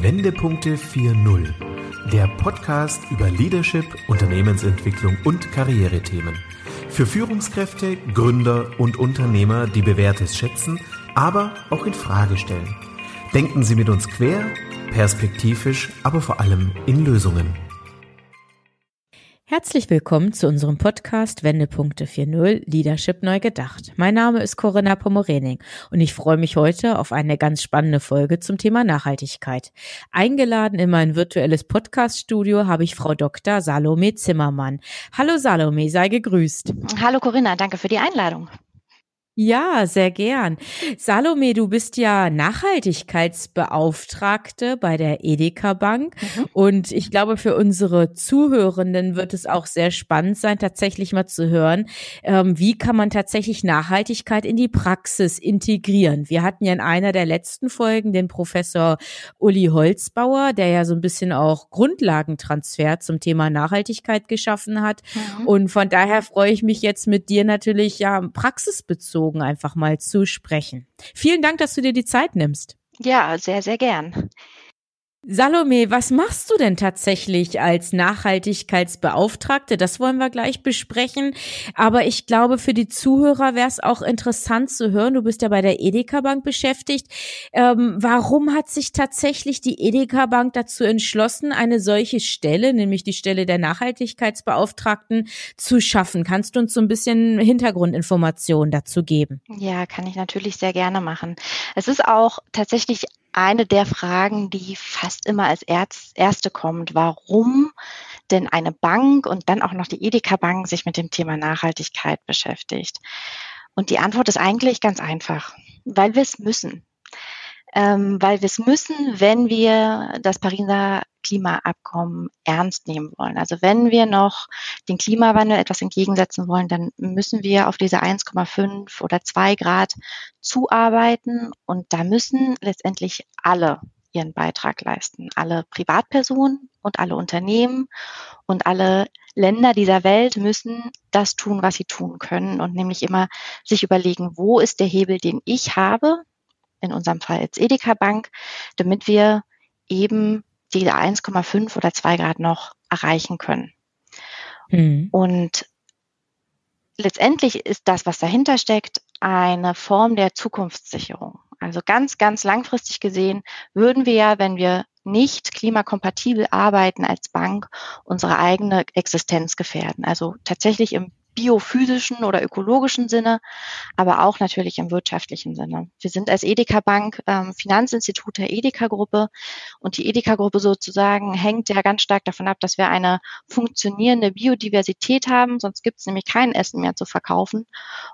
Wendepunkte 0.00 0.76
4.0, 0.76 1.52
der 2.10 2.26
Podcast 2.26 3.02
über 3.10 3.28
Leadership, 3.28 3.84
Unternehmensentwicklung 4.08 5.18
und 5.24 5.52
Karrierethemen. 5.52 6.34
Für 6.88 7.04
Führungskräfte, 7.04 7.98
Gründer 8.14 8.70
und 8.78 8.96
Unternehmer, 8.96 9.66
die 9.66 9.82
Bewährtes 9.82 10.34
schätzen, 10.34 10.80
aber 11.14 11.52
auch 11.68 11.84
in 11.84 11.92
Frage 11.92 12.38
stellen. 12.38 12.74
Denken 13.34 13.64
Sie 13.64 13.74
mit 13.74 13.90
uns 13.90 14.08
quer, 14.08 14.46
perspektivisch, 14.92 15.90
aber 16.02 16.22
vor 16.22 16.40
allem 16.40 16.72
in 16.86 17.04
Lösungen. 17.04 17.54
Herzlich 19.52 19.90
willkommen 19.90 20.32
zu 20.32 20.48
unserem 20.48 20.78
Podcast 20.78 21.44
Wendepunkte 21.44 22.06
4.0 22.06 22.62
Leadership 22.64 23.22
neu 23.22 23.38
gedacht. 23.38 23.92
Mein 23.96 24.14
Name 24.14 24.42
ist 24.42 24.56
Corinna 24.56 24.96
Pomorening 24.96 25.58
und 25.90 26.00
ich 26.00 26.14
freue 26.14 26.38
mich 26.38 26.56
heute 26.56 26.98
auf 26.98 27.12
eine 27.12 27.36
ganz 27.36 27.60
spannende 27.60 28.00
Folge 28.00 28.40
zum 28.40 28.56
Thema 28.56 28.82
Nachhaltigkeit. 28.82 29.70
Eingeladen 30.10 30.78
in 30.78 30.88
mein 30.88 31.16
virtuelles 31.16 31.64
Podcaststudio 31.64 32.66
habe 32.66 32.84
ich 32.84 32.94
Frau 32.94 33.14
Dr. 33.14 33.60
Salome 33.60 34.14
Zimmermann. 34.14 34.80
Hallo 35.12 35.36
Salome, 35.36 35.90
sei 35.90 36.08
gegrüßt. 36.08 36.72
Hallo 37.02 37.20
Corinna, 37.20 37.54
danke 37.54 37.76
für 37.76 37.88
die 37.88 37.98
Einladung. 37.98 38.48
Ja, 39.34 39.86
sehr 39.86 40.10
gern. 40.10 40.58
Salome, 40.98 41.54
du 41.54 41.68
bist 41.68 41.96
ja 41.96 42.28
Nachhaltigkeitsbeauftragte 42.28 44.76
bei 44.76 44.98
der 44.98 45.24
Edeka 45.24 45.72
Bank. 45.72 46.16
Mhm. 46.20 46.48
Und 46.52 46.92
ich 46.92 47.10
glaube, 47.10 47.38
für 47.38 47.56
unsere 47.56 48.12
Zuhörenden 48.12 49.16
wird 49.16 49.32
es 49.32 49.46
auch 49.46 49.64
sehr 49.64 49.90
spannend 49.90 50.36
sein, 50.36 50.58
tatsächlich 50.58 51.14
mal 51.14 51.24
zu 51.24 51.48
hören, 51.48 51.86
ähm, 52.22 52.58
wie 52.58 52.76
kann 52.76 52.94
man 52.94 53.08
tatsächlich 53.08 53.64
Nachhaltigkeit 53.64 54.44
in 54.44 54.56
die 54.56 54.68
Praxis 54.68 55.38
integrieren. 55.38 56.28
Wir 56.28 56.42
hatten 56.42 56.66
ja 56.66 56.74
in 56.74 56.80
einer 56.80 57.12
der 57.12 57.24
letzten 57.24 57.70
Folgen 57.70 58.12
den 58.12 58.28
Professor 58.28 58.98
Uli 59.38 59.70
Holzbauer, 59.72 60.52
der 60.52 60.68
ja 60.68 60.84
so 60.84 60.92
ein 60.92 61.00
bisschen 61.00 61.32
auch 61.32 61.70
Grundlagentransfer 61.70 63.00
zum 63.00 63.18
Thema 63.18 63.48
Nachhaltigkeit 63.48 64.28
geschaffen 64.28 64.82
hat. 64.82 65.00
Mhm. 65.14 65.46
Und 65.46 65.70
von 65.70 65.88
daher 65.88 66.20
freue 66.20 66.52
ich 66.52 66.62
mich 66.62 66.82
jetzt 66.82 67.06
mit 67.06 67.30
dir 67.30 67.44
natürlich 67.44 67.98
ja 67.98 68.20
praxisbezogen 68.20 69.21
bezogen 69.22 69.42
einfach 69.42 69.74
mal 69.76 69.98
zu 69.98 70.26
sprechen. 70.26 70.86
Vielen 71.14 71.42
Dank, 71.42 71.58
dass 71.58 71.74
du 71.74 71.80
dir 71.80 71.92
die 71.92 72.04
Zeit 72.04 72.34
nimmst. 72.34 72.76
Ja, 72.98 73.38
sehr, 73.38 73.62
sehr 73.62 73.78
gern. 73.78 74.30
Salome, 75.24 75.88
was 75.88 76.10
machst 76.10 76.50
du 76.50 76.56
denn 76.56 76.76
tatsächlich 76.76 77.60
als 77.60 77.92
Nachhaltigkeitsbeauftragte? 77.92 79.76
Das 79.76 80.00
wollen 80.00 80.18
wir 80.18 80.30
gleich 80.30 80.64
besprechen. 80.64 81.36
Aber 81.74 82.04
ich 82.04 82.26
glaube, 82.26 82.58
für 82.58 82.74
die 82.74 82.88
Zuhörer 82.88 83.54
wäre 83.54 83.68
es 83.68 83.78
auch 83.78 84.02
interessant 84.02 84.70
zu 84.70 84.90
hören. 84.90 85.14
Du 85.14 85.22
bist 85.22 85.42
ja 85.42 85.48
bei 85.48 85.62
der 85.62 85.78
Edeka 85.78 86.22
Bank 86.22 86.42
beschäftigt. 86.42 87.06
Ähm, 87.52 87.98
warum 88.00 88.52
hat 88.52 88.68
sich 88.68 88.90
tatsächlich 88.90 89.60
die 89.60 89.80
Edeka 89.80 90.26
Bank 90.26 90.54
dazu 90.54 90.82
entschlossen, 90.82 91.52
eine 91.52 91.78
solche 91.78 92.18
Stelle, 92.18 92.74
nämlich 92.74 93.04
die 93.04 93.12
Stelle 93.12 93.46
der 93.46 93.58
Nachhaltigkeitsbeauftragten, 93.58 95.28
zu 95.56 95.80
schaffen? 95.80 96.24
Kannst 96.24 96.56
du 96.56 96.60
uns 96.60 96.74
so 96.74 96.80
ein 96.80 96.88
bisschen 96.88 97.38
Hintergrundinformationen 97.38 98.72
dazu 98.72 99.04
geben? 99.04 99.40
Ja, 99.56 99.86
kann 99.86 100.08
ich 100.08 100.16
natürlich 100.16 100.56
sehr 100.56 100.72
gerne 100.72 101.00
machen. 101.00 101.36
Es 101.76 101.86
ist 101.86 102.04
auch 102.04 102.40
tatsächlich 102.50 103.06
eine 103.32 103.66
der 103.66 103.86
Fragen, 103.86 104.50
die 104.50 104.76
fast 104.76 105.26
immer 105.26 105.46
als 105.46 105.62
erste 105.62 106.50
kommt. 106.50 106.94
Warum 106.94 107.72
denn 108.30 108.48
eine 108.48 108.72
Bank 108.72 109.26
und 109.26 109.48
dann 109.48 109.62
auch 109.62 109.72
noch 109.72 109.86
die 109.86 110.04
Edeka 110.04 110.36
Bank 110.36 110.68
sich 110.68 110.84
mit 110.84 110.96
dem 110.96 111.10
Thema 111.10 111.36
Nachhaltigkeit 111.36 112.24
beschäftigt? 112.26 112.98
Und 113.74 113.90
die 113.90 113.98
Antwort 113.98 114.28
ist 114.28 114.38
eigentlich 114.38 114.80
ganz 114.80 115.00
einfach, 115.00 115.54
weil 115.84 116.14
wir 116.14 116.22
es 116.22 116.38
müssen 116.38 116.86
ähm, 117.74 118.20
weil 118.20 118.40
wir 118.40 118.46
es 118.46 118.58
müssen, 118.58 118.94
wenn 119.14 119.48
wir 119.48 120.18
das 120.20 120.38
Pariser 120.38 121.02
Klimaabkommen 121.22 122.28
ernst 122.44 122.88
nehmen 122.88 123.12
wollen. 123.16 123.38
Also 123.38 123.56
wenn 123.60 123.90
wir 123.90 124.06
noch 124.06 124.48
den 124.88 124.98
Klimawandel 124.98 125.58
etwas 125.58 125.82
entgegensetzen 125.82 126.48
wollen, 126.48 126.68
dann 126.68 126.90
müssen 126.96 127.42
wir 127.42 127.68
auf 127.68 127.76
diese 127.76 128.02
1,5 128.02 129.02
oder 129.02 129.20
2 129.22 129.54
Grad 129.54 129.94
zuarbeiten 130.40 131.52
und 131.64 131.92
da 131.92 132.04
müssen 132.04 132.56
letztendlich 132.60 133.26
alle 133.42 133.80
ihren 134.12 134.32
Beitrag 134.32 134.82
leisten. 134.82 135.30
Alle 135.34 135.64
Privatpersonen 135.70 136.68
und 136.82 136.98
alle 136.98 137.16
Unternehmen 137.16 137.88
und 138.46 138.66
alle 138.66 139.06
Länder 139.34 139.72
dieser 139.72 140.04
Welt 140.04 140.36
müssen 140.36 140.90
das 141.10 141.36
tun, 141.36 141.62
was 141.62 141.76
sie 141.76 141.84
tun 141.84 142.18
können 142.18 142.60
und 142.60 142.74
nämlich 142.74 143.02
immer 143.02 143.28
sich 143.64 143.82
überlegen, 143.82 144.36
wo 144.36 144.60
ist 144.60 144.80
der 144.80 144.86
Hebel, 144.86 145.18
den 145.18 145.40
ich 145.44 145.76
habe, 145.76 146.22
in 146.80 146.92
unserem 146.92 147.20
Fall 147.20 147.40
jetzt 147.40 147.58
Edeka 147.58 147.94
Bank, 147.94 148.30
damit 148.76 149.06
wir 149.06 149.42
eben 149.88 150.44
diese 150.74 150.94
1,5 150.94 151.76
oder 151.76 151.92
2 151.92 152.16
Grad 152.16 152.38
noch 152.38 152.72
erreichen 152.88 153.38
können. 153.38 153.72
Mhm. 154.68 155.08
Und 155.10 155.66
letztendlich 156.96 157.66
ist 157.66 157.82
das, 157.88 158.06
was 158.06 158.18
dahinter 158.18 158.58
steckt, 158.58 159.02
eine 159.20 159.74
Form 159.74 160.16
der 160.16 160.34
Zukunftssicherung. 160.34 161.38
Also 161.60 161.80
ganz, 161.84 162.18
ganz 162.18 162.42
langfristig 162.42 162.98
gesehen 162.98 163.42
würden 163.72 164.04
wir 164.04 164.14
ja, 164.14 164.38
wenn 164.38 164.56
wir 164.56 164.84
nicht 165.04 165.54
klimakompatibel 165.54 166.46
arbeiten 166.50 167.04
als 167.04 167.28
Bank, 167.28 167.68
unsere 168.04 168.38
eigene 168.38 168.84
Existenz 168.94 169.56
gefährden. 169.56 170.04
Also 170.04 170.34
tatsächlich 170.44 170.92
im 170.92 171.12
biophysischen 171.34 172.24
oder 172.24 172.42
ökologischen 172.42 173.08
Sinne, 173.08 173.40
aber 173.96 174.24
auch 174.24 174.40
natürlich 174.40 174.78
im 174.78 174.90
wirtschaftlichen 174.90 175.54
Sinne. 175.54 175.90
Wir 176.00 176.10
sind 176.10 176.30
als 176.30 176.42
Edeka 176.42 176.80
Bank 176.80 177.22
ähm, 177.26 177.54
Finanzinstitut 177.54 178.38
der 178.38 178.52
Edeka 178.52 178.88
Gruppe 178.88 179.28
und 179.80 179.96
die 179.96 180.06
Edeka 180.06 180.36
Gruppe 180.36 180.60
sozusagen 180.60 181.34
hängt 181.34 181.68
ja 181.68 181.82
ganz 181.82 182.02
stark 182.02 182.24
davon 182.24 182.48
ab, 182.48 182.58
dass 182.60 182.78
wir 182.78 182.88
eine 182.88 183.20
funktionierende 183.48 184.32
Biodiversität 184.32 185.26
haben, 185.28 185.58
sonst 185.60 185.82
gibt 185.82 186.00
es 186.00 186.06
nämlich 186.06 186.24
kein 186.24 186.52
Essen 186.52 186.80
mehr 186.80 186.94
zu 186.94 187.04
verkaufen. 187.04 187.66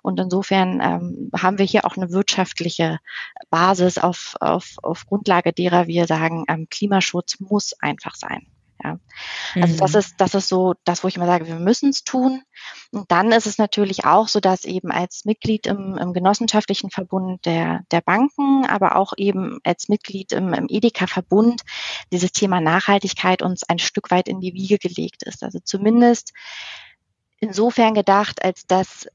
Und 0.03 0.21
insofern 0.21 0.81
ähm, 0.81 1.31
haben 1.37 1.59
wir 1.59 1.67
hier 1.67 1.85
auch 1.85 1.97
eine 1.97 2.11
wirtschaftliche 2.11 2.99
Basis 3.51 3.99
auf, 3.99 4.37
auf, 4.41 4.77
auf 4.83 5.07
Grundlage 5.07 5.53
derer 5.53 5.87
wir 5.87 6.07
sagen, 6.07 6.45
ähm, 6.49 6.69
Klimaschutz 6.71 7.41
muss 7.41 7.73
einfach 7.81 8.15
sein. 8.15 8.47
Ja. 8.83 8.99
Also 9.55 9.75
mhm. 9.75 9.79
das 9.79 9.95
ist, 9.95 10.15
das 10.19 10.35
ist 10.35 10.49
so 10.49 10.75
das, 10.85 11.03
wo 11.03 11.09
ich 11.09 11.17
immer 11.17 11.27
sage, 11.27 11.47
wir 11.47 11.57
müssen 11.57 11.91
es 11.91 12.05
tun. 12.05 12.43
Und 12.93 13.11
dann 13.11 13.33
ist 13.33 13.47
es 13.47 13.59
natürlich 13.59 14.05
auch 14.05 14.29
so, 14.29 14.41
dass 14.41 14.65
eben 14.65 14.91
als 14.91 15.25
Mitglied 15.25 15.67
im, 15.67 15.97
im 15.97 16.13
genossenschaftlichen 16.13 16.91
Verbund 16.91 17.45
der, 17.45 17.85
der 17.91 18.01
Banken, 18.01 18.67
aber 18.67 18.97
auch 18.97 19.13
eben 19.17 19.59
als 19.65 19.89
Mitglied 19.89 20.33
im, 20.33 20.53
im 20.53 20.67
Edeka-Verbund 20.69 21.63
dieses 22.13 22.33
Thema 22.33 22.61
Nachhaltigkeit 22.61 23.43
uns 23.43 23.65
ein 23.65 23.79
Stück 23.79 24.11
weit 24.11 24.29
in 24.29 24.41
die 24.41 24.55
Wiege 24.55 24.79
gelegt 24.79 25.25
ist. 25.25 25.43
Also 25.43 25.59
zumindest 25.63 26.33
insofern 27.41 27.95
gedacht, 27.95 28.45
als 28.45 28.67
dass 28.67 29.09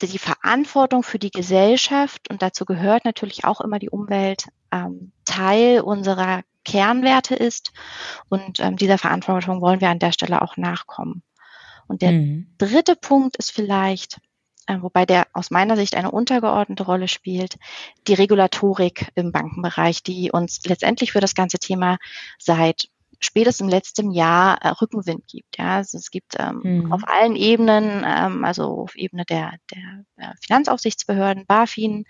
die 0.00 0.18
Verantwortung 0.18 1.02
für 1.02 1.18
die 1.18 1.30
Gesellschaft, 1.30 2.30
und 2.30 2.40
dazu 2.40 2.64
gehört 2.64 3.04
natürlich 3.04 3.44
auch 3.44 3.60
immer 3.60 3.78
die 3.78 3.90
Umwelt, 3.90 4.46
ähm, 4.70 5.12
Teil 5.24 5.80
unserer 5.80 6.42
Kernwerte 6.68 7.34
ist. 7.34 7.72
Und 8.28 8.60
ähm, 8.60 8.76
dieser 8.76 8.98
Verantwortung 8.98 9.60
wollen 9.62 9.80
wir 9.80 9.88
an 9.88 9.98
der 9.98 10.12
Stelle 10.12 10.42
auch 10.42 10.56
nachkommen. 10.56 11.22
Und 11.86 12.02
der 12.02 12.12
mhm. 12.12 12.54
dritte 12.58 12.94
Punkt 12.94 13.36
ist 13.38 13.50
vielleicht, 13.50 14.20
äh, 14.66 14.76
wobei 14.82 15.06
der 15.06 15.26
aus 15.32 15.50
meiner 15.50 15.76
Sicht 15.76 15.96
eine 15.96 16.10
untergeordnete 16.10 16.84
Rolle 16.84 17.08
spielt, 17.08 17.56
die 18.06 18.14
Regulatorik 18.14 19.10
im 19.14 19.32
Bankenbereich, 19.32 20.02
die 20.02 20.30
uns 20.30 20.60
letztendlich 20.66 21.12
für 21.12 21.20
das 21.20 21.34
ganze 21.34 21.58
Thema 21.58 21.96
seit 22.38 22.90
spätestens 23.18 23.66
im 23.66 23.68
letzten 23.68 24.10
Jahr 24.10 24.62
äh, 24.62 24.68
Rückenwind 24.68 25.26
gibt. 25.26 25.58
Ja, 25.58 25.76
also 25.76 25.98
es 25.98 26.10
gibt 26.10 26.36
ähm, 26.38 26.60
mhm. 26.62 26.92
auf 26.92 27.02
allen 27.06 27.36
Ebenen, 27.36 28.04
ähm, 28.06 28.44
also 28.44 28.64
auf 28.82 28.96
Ebene 28.96 29.24
der, 29.24 29.54
der 29.72 30.04
äh, 30.16 30.34
Finanzaufsichtsbehörden, 30.40 31.46
BaFin, 31.46 32.04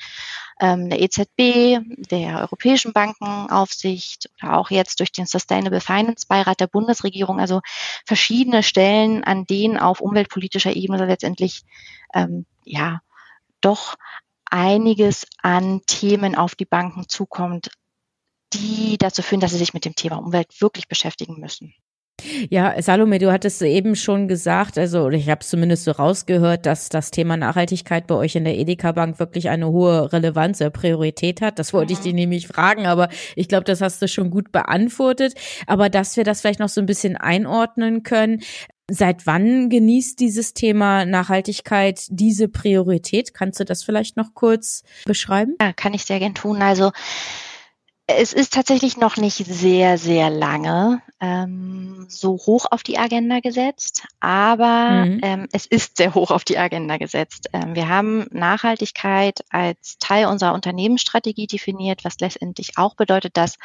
ähm, 0.60 0.90
der 0.90 1.00
EZB, 1.00 1.80
der 2.10 2.40
Europäischen 2.40 2.92
Bankenaufsicht 2.92 4.30
oder 4.42 4.58
auch 4.58 4.70
jetzt 4.70 5.00
durch 5.00 5.12
den 5.12 5.26
Sustainable 5.26 5.80
Finance 5.80 6.26
Beirat 6.28 6.60
der 6.60 6.66
Bundesregierung, 6.66 7.40
also 7.40 7.60
verschiedene 8.04 8.62
Stellen, 8.62 9.24
an 9.24 9.46
denen 9.46 9.78
auf 9.78 10.00
umweltpolitischer 10.00 10.74
Ebene 10.74 11.06
letztendlich 11.06 11.62
ähm, 12.14 12.44
ja 12.64 13.00
doch 13.60 13.96
einiges 14.50 15.26
an 15.42 15.82
Themen 15.86 16.34
auf 16.34 16.54
die 16.54 16.64
Banken 16.64 17.08
zukommt, 17.08 17.70
die 18.52 18.96
dazu 18.98 19.22
führen, 19.22 19.40
dass 19.40 19.52
sie 19.52 19.58
sich 19.58 19.74
mit 19.74 19.84
dem 19.84 19.94
Thema 19.94 20.16
Umwelt 20.16 20.60
wirklich 20.60 20.88
beschäftigen 20.88 21.40
müssen. 21.40 21.74
Ja, 22.50 22.80
Salome, 22.82 23.18
du 23.18 23.30
hattest 23.32 23.62
eben 23.62 23.94
schon 23.94 24.26
gesagt, 24.26 24.76
also 24.76 25.08
ich 25.08 25.28
habe 25.28 25.40
es 25.40 25.48
zumindest 25.48 25.84
so 25.84 25.92
rausgehört, 25.92 26.66
dass 26.66 26.88
das 26.88 27.12
Thema 27.12 27.36
Nachhaltigkeit 27.36 28.08
bei 28.08 28.16
euch 28.16 28.34
in 28.34 28.44
der 28.44 28.58
Edeka 28.58 28.92
Bank 28.92 29.20
wirklich 29.20 29.48
eine 29.48 29.68
hohe 29.68 30.12
Relevanz 30.12 30.60
oder 30.60 30.70
Priorität 30.70 31.40
hat. 31.40 31.58
Das 31.58 31.72
wollte 31.72 31.92
mhm. 31.92 31.98
ich 31.98 32.02
dir 32.02 32.14
nämlich 32.14 32.48
fragen, 32.48 32.86
aber 32.86 33.08
ich 33.36 33.46
glaube, 33.48 33.64
das 33.64 33.80
hast 33.80 34.02
du 34.02 34.08
schon 34.08 34.30
gut 34.30 34.50
beantwortet. 34.50 35.34
Aber 35.66 35.90
dass 35.90 36.16
wir 36.16 36.24
das 36.24 36.40
vielleicht 36.40 36.60
noch 36.60 36.68
so 36.68 36.80
ein 36.80 36.86
bisschen 36.86 37.16
einordnen 37.16 38.02
können. 38.02 38.40
Seit 38.90 39.26
wann 39.26 39.68
genießt 39.68 40.18
dieses 40.18 40.54
Thema 40.54 41.04
Nachhaltigkeit 41.04 42.06
diese 42.08 42.48
Priorität? 42.48 43.34
Kannst 43.34 43.60
du 43.60 43.64
das 43.64 43.84
vielleicht 43.84 44.16
noch 44.16 44.32
kurz 44.34 44.82
beschreiben? 45.04 45.56
Ja, 45.60 45.72
kann 45.72 45.94
ich 45.94 46.04
sehr 46.04 46.18
gern 46.18 46.34
tun. 46.34 46.62
Also 46.62 46.90
es 48.10 48.32
ist 48.32 48.54
tatsächlich 48.54 48.96
noch 48.96 49.18
nicht 49.18 49.36
sehr, 49.36 49.98
sehr 49.98 50.30
lange 50.30 51.02
ähm, 51.20 52.06
so 52.08 52.38
hoch 52.38 52.64
auf 52.70 52.82
die 52.82 52.98
Agenda 52.98 53.40
gesetzt, 53.40 54.04
aber 54.18 55.04
mhm. 55.04 55.20
ähm, 55.22 55.48
es 55.52 55.66
ist 55.66 55.98
sehr 55.98 56.14
hoch 56.14 56.30
auf 56.30 56.42
die 56.42 56.56
Agenda 56.56 56.96
gesetzt. 56.96 57.50
Ähm, 57.52 57.74
wir 57.74 57.90
haben 57.90 58.26
Nachhaltigkeit 58.30 59.44
als 59.50 59.98
Teil 59.98 60.26
unserer 60.26 60.54
Unternehmensstrategie 60.54 61.46
definiert, 61.46 62.02
was 62.02 62.18
letztendlich 62.18 62.78
auch 62.78 62.94
bedeutet, 62.94 63.36
dass 63.36 63.56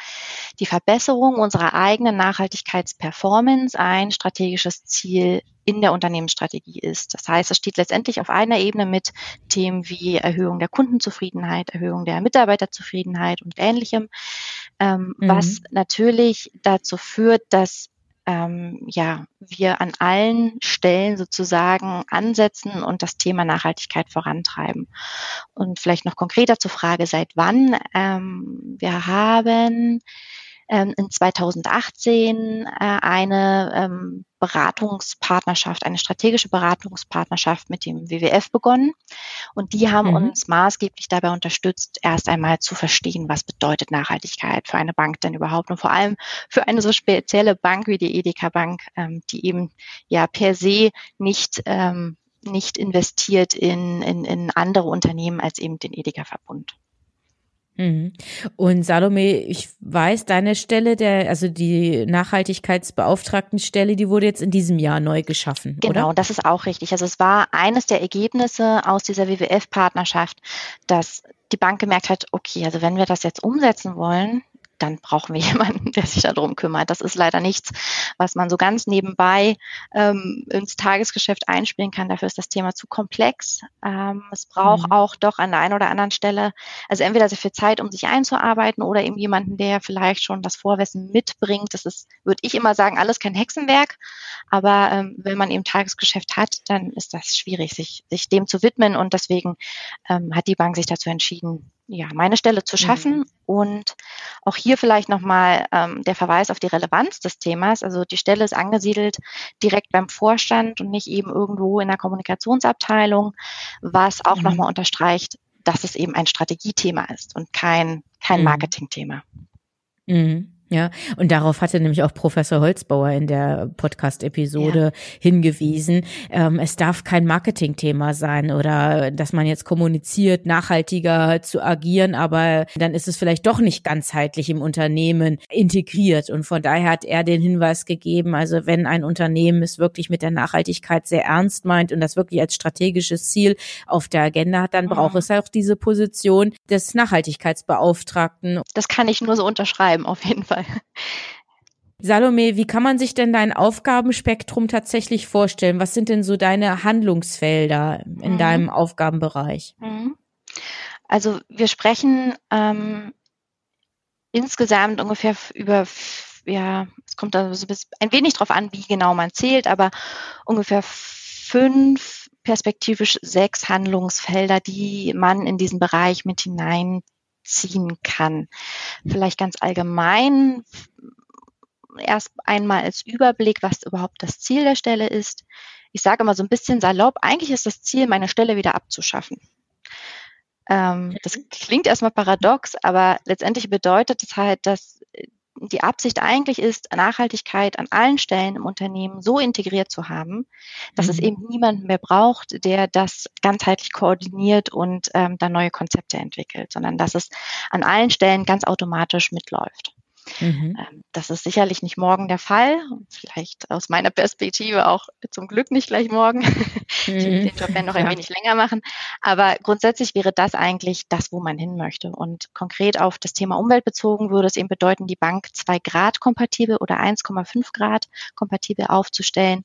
die 0.60 0.66
Verbesserung 0.66 1.36
unserer 1.36 1.72
eigenen 1.72 2.18
Nachhaltigkeitsperformance 2.18 3.78
ein 3.78 4.10
strategisches 4.10 4.84
Ziel 4.84 5.40
in 5.64 5.80
der 5.80 5.92
Unternehmensstrategie 5.92 6.78
ist. 6.78 7.14
Das 7.14 7.28
heißt, 7.28 7.50
es 7.50 7.56
steht 7.56 7.76
letztendlich 7.76 8.20
auf 8.20 8.30
einer 8.30 8.58
Ebene 8.58 8.86
mit 8.86 9.12
Themen 9.48 9.88
wie 9.88 10.16
Erhöhung 10.16 10.58
der 10.58 10.68
Kundenzufriedenheit, 10.68 11.70
Erhöhung 11.70 12.04
der 12.04 12.20
Mitarbeiterzufriedenheit 12.20 13.42
und 13.42 13.54
ähnlichem, 13.56 14.08
ähm, 14.78 15.14
mhm. 15.18 15.28
was 15.28 15.62
natürlich 15.70 16.50
dazu 16.62 16.96
führt, 16.96 17.42
dass 17.50 17.90
ähm, 18.26 18.86
ja, 18.86 19.26
wir 19.38 19.80
an 19.80 19.92
allen 19.98 20.58
Stellen 20.62 21.16
sozusagen 21.16 22.04
ansetzen 22.08 22.82
und 22.82 23.02
das 23.02 23.16
Thema 23.18 23.44
Nachhaltigkeit 23.44 24.10
vorantreiben. 24.10 24.88
Und 25.52 25.78
vielleicht 25.78 26.06
noch 26.06 26.16
konkreter 26.16 26.58
zur 26.58 26.70
Frage, 26.70 27.06
seit 27.06 27.32
wann? 27.34 27.76
Ähm, 27.92 28.76
wir 28.78 29.06
haben 29.06 30.00
ähm, 30.74 30.92
in 30.96 31.08
2018 31.08 32.66
äh, 32.66 32.68
eine 32.78 33.72
ähm, 33.76 34.24
Beratungspartnerschaft, 34.40 35.86
eine 35.86 35.98
strategische 35.98 36.48
Beratungspartnerschaft 36.48 37.70
mit 37.70 37.86
dem 37.86 38.10
WWF 38.10 38.50
begonnen. 38.50 38.92
Und 39.54 39.72
die 39.72 39.88
haben 39.88 40.10
mhm. 40.10 40.16
uns 40.16 40.48
maßgeblich 40.48 41.06
dabei 41.06 41.30
unterstützt, 41.30 42.00
erst 42.02 42.28
einmal 42.28 42.58
zu 42.58 42.74
verstehen, 42.74 43.28
was 43.28 43.44
bedeutet 43.44 43.92
Nachhaltigkeit 43.92 44.66
für 44.66 44.76
eine 44.76 44.92
Bank 44.92 45.20
denn 45.20 45.34
überhaupt 45.34 45.70
und 45.70 45.78
vor 45.78 45.92
allem 45.92 46.16
für 46.50 46.66
eine 46.66 46.82
so 46.82 46.90
spezielle 46.90 47.54
Bank 47.54 47.86
wie 47.86 47.98
die 47.98 48.16
Edeka 48.16 48.48
Bank, 48.48 48.82
ähm, 48.96 49.22
die 49.30 49.46
eben 49.46 49.70
ja 50.08 50.26
per 50.26 50.56
se 50.56 50.90
nicht 51.18 51.62
nicht 52.46 52.76
investiert 52.76 53.54
in, 53.54 54.02
in, 54.02 54.26
in 54.26 54.50
andere 54.50 54.86
Unternehmen 54.88 55.40
als 55.40 55.58
eben 55.58 55.78
den 55.78 55.94
Edeka-Verbund. 55.94 56.76
Mhm. 57.76 58.12
Und 58.56 58.84
Salome, 58.84 59.38
ich 59.38 59.68
weiß, 59.80 60.26
deine 60.26 60.54
Stelle, 60.54 60.96
der, 60.96 61.28
also 61.28 61.48
die 61.48 62.06
Nachhaltigkeitsbeauftragtenstelle, 62.06 63.96
die 63.96 64.08
wurde 64.08 64.26
jetzt 64.26 64.42
in 64.42 64.50
diesem 64.50 64.78
Jahr 64.78 65.00
neu 65.00 65.22
geschaffen. 65.22 65.78
Genau, 65.80 66.06
oder? 66.06 66.14
das 66.14 66.30
ist 66.30 66.44
auch 66.44 66.66
richtig. 66.66 66.92
Also 66.92 67.04
es 67.04 67.18
war 67.18 67.48
eines 67.52 67.86
der 67.86 68.00
Ergebnisse 68.00 68.86
aus 68.86 69.02
dieser 69.02 69.28
WWF-Partnerschaft, 69.28 70.40
dass 70.86 71.22
die 71.52 71.56
Bank 71.56 71.80
gemerkt 71.80 72.08
hat, 72.08 72.26
okay, 72.32 72.64
also 72.64 72.80
wenn 72.80 72.96
wir 72.96 73.06
das 73.06 73.22
jetzt 73.22 73.42
umsetzen 73.42 73.96
wollen, 73.96 74.42
dann 74.78 74.98
brauchen 74.98 75.34
wir 75.34 75.40
jemanden, 75.52 75.92
der 75.92 76.06
sich 76.06 76.22
darum 76.22 76.56
kümmert. 76.56 76.90
Das 76.90 77.00
ist 77.00 77.14
leider 77.14 77.40
nichts, 77.40 77.70
was 78.18 78.34
man 78.34 78.50
so 78.50 78.56
ganz 78.56 78.86
nebenbei 78.86 79.56
ähm, 79.94 80.44
ins 80.50 80.76
Tagesgeschäft 80.76 81.48
einspielen 81.48 81.90
kann. 81.90 82.08
Dafür 82.08 82.26
ist 82.26 82.38
das 82.38 82.48
Thema 82.48 82.74
zu 82.74 82.86
komplex. 82.86 83.60
Ähm, 83.84 84.24
es 84.32 84.46
braucht 84.46 84.86
mhm. 84.86 84.92
auch 84.92 85.16
doch 85.16 85.38
an 85.38 85.50
der 85.50 85.60
einen 85.60 85.74
oder 85.74 85.88
anderen 85.88 86.10
Stelle, 86.10 86.52
also 86.88 87.04
entweder 87.04 87.28
sehr 87.28 87.38
viel 87.38 87.52
Zeit, 87.52 87.80
um 87.80 87.90
sich 87.90 88.06
einzuarbeiten 88.06 88.82
oder 88.82 89.02
eben 89.02 89.18
jemanden, 89.18 89.56
der 89.56 89.80
vielleicht 89.80 90.22
schon 90.22 90.42
das 90.42 90.56
Vorwissen 90.56 91.10
mitbringt. 91.12 91.74
Das 91.74 91.84
ist, 91.84 92.08
würde 92.24 92.40
ich 92.42 92.54
immer 92.54 92.74
sagen, 92.74 92.98
alles 92.98 93.18
kein 93.18 93.34
Hexenwerk. 93.34 93.98
Aber 94.50 94.90
ähm, 94.92 95.14
wenn 95.18 95.38
man 95.38 95.50
eben 95.50 95.64
Tagesgeschäft 95.64 96.36
hat, 96.36 96.58
dann 96.68 96.90
ist 96.90 97.14
das 97.14 97.36
schwierig, 97.36 97.72
sich, 97.72 98.04
sich 98.10 98.28
dem 98.28 98.46
zu 98.46 98.62
widmen. 98.62 98.96
Und 98.96 99.12
deswegen 99.14 99.56
ähm, 100.08 100.34
hat 100.34 100.46
die 100.46 100.54
Bank 100.54 100.76
sich 100.76 100.86
dazu 100.86 101.10
entschieden, 101.10 101.70
ja, 101.86 102.08
meine 102.14 102.36
Stelle 102.36 102.64
zu 102.64 102.76
schaffen. 102.76 103.18
Mhm. 103.18 103.26
Und 103.46 103.94
auch 104.42 104.56
hier 104.56 104.76
vielleicht 104.76 105.08
nochmal 105.08 105.66
ähm, 105.72 106.02
der 106.02 106.14
Verweis 106.14 106.50
auf 106.50 106.60
die 106.60 106.66
Relevanz 106.66 107.20
des 107.20 107.38
Themas. 107.38 107.82
Also 107.82 108.04
die 108.04 108.16
Stelle 108.16 108.44
ist 108.44 108.54
angesiedelt 108.54 109.18
direkt 109.62 109.90
beim 109.90 110.08
Vorstand 110.08 110.80
und 110.80 110.90
nicht 110.90 111.06
eben 111.06 111.30
irgendwo 111.30 111.80
in 111.80 111.88
der 111.88 111.96
Kommunikationsabteilung, 111.96 113.34
was 113.82 114.24
auch 114.24 114.36
mhm. 114.36 114.42
nochmal 114.42 114.68
unterstreicht, 114.68 115.38
dass 115.64 115.84
es 115.84 115.96
eben 115.96 116.14
ein 116.14 116.26
Strategiethema 116.26 117.04
ist 117.04 117.34
und 117.36 117.52
kein, 117.52 118.02
kein 118.20 118.40
mhm. 118.40 118.44
Marketingthema. 118.44 119.22
Mhm. 120.06 120.53
Ja, 120.74 120.90
und 121.16 121.30
darauf 121.30 121.60
hatte 121.60 121.78
nämlich 121.78 122.02
auch 122.02 122.12
Professor 122.12 122.58
Holzbauer 122.58 123.10
in 123.10 123.28
der 123.28 123.70
Podcast-Episode 123.76 124.80
ja. 124.86 124.90
hingewiesen. 125.20 126.04
Ähm, 126.30 126.58
es 126.58 126.74
darf 126.74 127.04
kein 127.04 127.26
Marketingthema 127.26 128.12
sein 128.12 128.50
oder 128.50 129.12
dass 129.12 129.32
man 129.32 129.46
jetzt 129.46 129.64
kommuniziert, 129.64 130.46
nachhaltiger 130.46 131.40
zu 131.42 131.62
agieren, 131.62 132.16
aber 132.16 132.66
dann 132.74 132.92
ist 132.92 133.06
es 133.06 133.16
vielleicht 133.16 133.46
doch 133.46 133.60
nicht 133.60 133.84
ganzheitlich 133.84 134.50
im 134.50 134.60
Unternehmen 134.60 135.38
integriert. 135.48 136.28
Und 136.28 136.42
von 136.42 136.60
daher 136.60 136.90
hat 136.90 137.04
er 137.04 137.22
den 137.22 137.40
Hinweis 137.40 137.86
gegeben, 137.86 138.34
also 138.34 138.66
wenn 138.66 138.84
ein 138.84 139.04
Unternehmen 139.04 139.62
es 139.62 139.78
wirklich 139.78 140.10
mit 140.10 140.22
der 140.22 140.32
Nachhaltigkeit 140.32 141.06
sehr 141.06 141.22
ernst 141.22 141.64
meint 141.66 141.92
und 141.92 142.00
das 142.00 142.16
wirklich 142.16 142.40
als 142.40 142.56
strategisches 142.56 143.30
Ziel 143.30 143.54
auf 143.86 144.08
der 144.08 144.22
Agenda 144.22 144.62
hat, 144.62 144.74
dann 144.74 144.86
mhm. 144.86 144.90
braucht 144.90 145.14
es 145.14 145.30
auch 145.30 145.46
diese 145.46 145.76
Position 145.76 146.52
des 146.68 146.94
Nachhaltigkeitsbeauftragten. 146.94 148.60
Das 148.74 148.88
kann 148.88 149.06
ich 149.06 149.20
nur 149.20 149.36
so 149.36 149.46
unterschreiben, 149.46 150.04
auf 150.04 150.24
jeden 150.24 150.42
Fall. 150.42 150.63
Fall. 150.64 150.80
Salome, 152.00 152.56
wie 152.56 152.66
kann 152.66 152.82
man 152.82 152.98
sich 152.98 153.14
denn 153.14 153.32
dein 153.32 153.52
Aufgabenspektrum 153.52 154.68
tatsächlich 154.68 155.26
vorstellen? 155.26 155.80
Was 155.80 155.94
sind 155.94 156.10
denn 156.10 156.22
so 156.22 156.36
deine 156.36 156.84
Handlungsfelder 156.84 158.04
in 158.04 158.34
mhm. 158.34 158.38
deinem 158.38 158.68
Aufgabenbereich? 158.68 159.74
Mhm. 159.78 160.16
Also 161.08 161.38
wir 161.48 161.68
sprechen 161.68 162.34
ähm, 162.50 163.14
insgesamt 164.32 165.00
ungefähr 165.00 165.34
über, 165.54 165.86
ja, 166.44 166.88
es 167.06 167.16
kommt 167.16 167.34
da 167.34 167.54
so 167.54 167.66
ein 168.00 168.12
wenig 168.12 168.34
drauf 168.34 168.50
an, 168.50 168.72
wie 168.72 168.82
genau 168.82 169.14
man 169.14 169.32
zählt, 169.32 169.66
aber 169.66 169.90
ungefähr 170.44 170.82
fünf, 170.82 172.28
perspektivisch 172.42 173.18
sechs 173.22 173.68
Handlungsfelder, 173.68 174.60
die 174.60 175.14
man 175.14 175.46
in 175.46 175.56
diesen 175.56 175.78
Bereich 175.78 176.24
mit 176.24 176.42
hinein 176.42 177.02
ziehen 177.44 177.98
kann. 178.02 178.48
Vielleicht 179.06 179.38
ganz 179.38 179.56
allgemein 179.60 180.64
erst 181.98 182.32
einmal 182.44 182.82
als 182.82 183.02
Überblick, 183.06 183.62
was 183.62 183.82
überhaupt 183.84 184.22
das 184.22 184.40
Ziel 184.40 184.64
der 184.64 184.76
Stelle 184.76 185.06
ist. 185.06 185.44
Ich 185.92 186.02
sage 186.02 186.22
immer 186.22 186.34
so 186.34 186.42
ein 186.42 186.48
bisschen 186.48 186.80
salopp, 186.80 187.18
eigentlich 187.22 187.50
ist 187.50 187.66
das 187.66 187.82
Ziel, 187.82 188.08
meine 188.08 188.28
Stelle 188.28 188.56
wieder 188.56 188.74
abzuschaffen. 188.74 189.38
Ähm, 190.68 191.16
das 191.22 191.38
klingt 191.50 191.86
erstmal 191.86 192.10
paradox, 192.10 192.74
aber 192.82 193.18
letztendlich 193.26 193.70
bedeutet 193.70 194.22
es 194.22 194.36
halt, 194.36 194.66
dass 194.66 195.00
die 195.60 195.82
Absicht 195.82 196.20
eigentlich 196.20 196.60
ist, 196.60 196.88
Nachhaltigkeit 196.94 197.78
an 197.78 197.86
allen 197.90 198.18
Stellen 198.18 198.56
im 198.56 198.66
Unternehmen 198.66 199.22
so 199.22 199.38
integriert 199.38 199.90
zu 199.90 200.08
haben, 200.08 200.46
dass 200.94 201.06
mhm. 201.06 201.10
es 201.10 201.18
eben 201.20 201.46
niemanden 201.48 201.86
mehr 201.86 201.98
braucht, 201.98 202.64
der 202.64 202.86
das 202.88 203.30
ganzheitlich 203.42 203.92
koordiniert 203.92 204.72
und 204.72 205.10
ähm, 205.14 205.38
dann 205.38 205.52
neue 205.52 205.70
Konzepte 205.70 206.16
entwickelt, 206.16 206.72
sondern 206.72 206.98
dass 206.98 207.14
es 207.14 207.30
an 207.70 207.82
allen 207.82 208.10
Stellen 208.10 208.44
ganz 208.44 208.64
automatisch 208.64 209.32
mitläuft. 209.32 209.93
Mhm. 210.40 210.76
Ähm, 210.78 211.04
das 211.12 211.30
ist 211.30 211.44
sicherlich 211.44 211.82
nicht 211.82 211.96
morgen 211.96 212.28
der 212.28 212.38
Fall. 212.38 212.80
Vielleicht 213.10 213.70
aus 213.70 213.88
meiner 213.88 214.10
Perspektive 214.10 214.86
auch 214.88 215.08
zum 215.30 215.48
Glück 215.48 215.70
nicht 215.70 215.88
gleich 215.88 216.10
morgen. 216.10 216.40
Mhm. 216.40 216.46
ich 217.06 217.06
will 217.06 217.44
den 217.44 217.56
Job 217.56 217.70
ja 217.74 217.82
noch 217.82 217.94
ein 217.94 218.08
wenig 218.08 218.28
länger 218.28 218.54
machen. 218.54 218.80
Aber 219.20 219.56
grundsätzlich 219.62 220.14
wäre 220.14 220.32
das 220.32 220.54
eigentlich 220.54 221.08
das, 221.08 221.32
wo 221.32 221.40
man 221.40 221.58
hin 221.58 221.76
möchte. 221.76 222.10
Und 222.10 222.52
konkret 222.54 223.00
auf 223.00 223.18
das 223.18 223.32
Thema 223.32 223.56
Umwelt 223.56 223.84
bezogen 223.84 224.30
würde 224.30 224.46
es 224.46 224.56
eben 224.56 224.68
bedeuten, 224.68 225.06
die 225.06 225.16
Bank 225.16 225.48
2 225.52 225.78
Grad 225.80 226.20
kompatibel 226.20 226.76
oder 226.76 227.00
1,5 227.00 227.72
Grad 227.72 228.08
kompatibel 228.34 228.86
aufzustellen. 228.86 229.64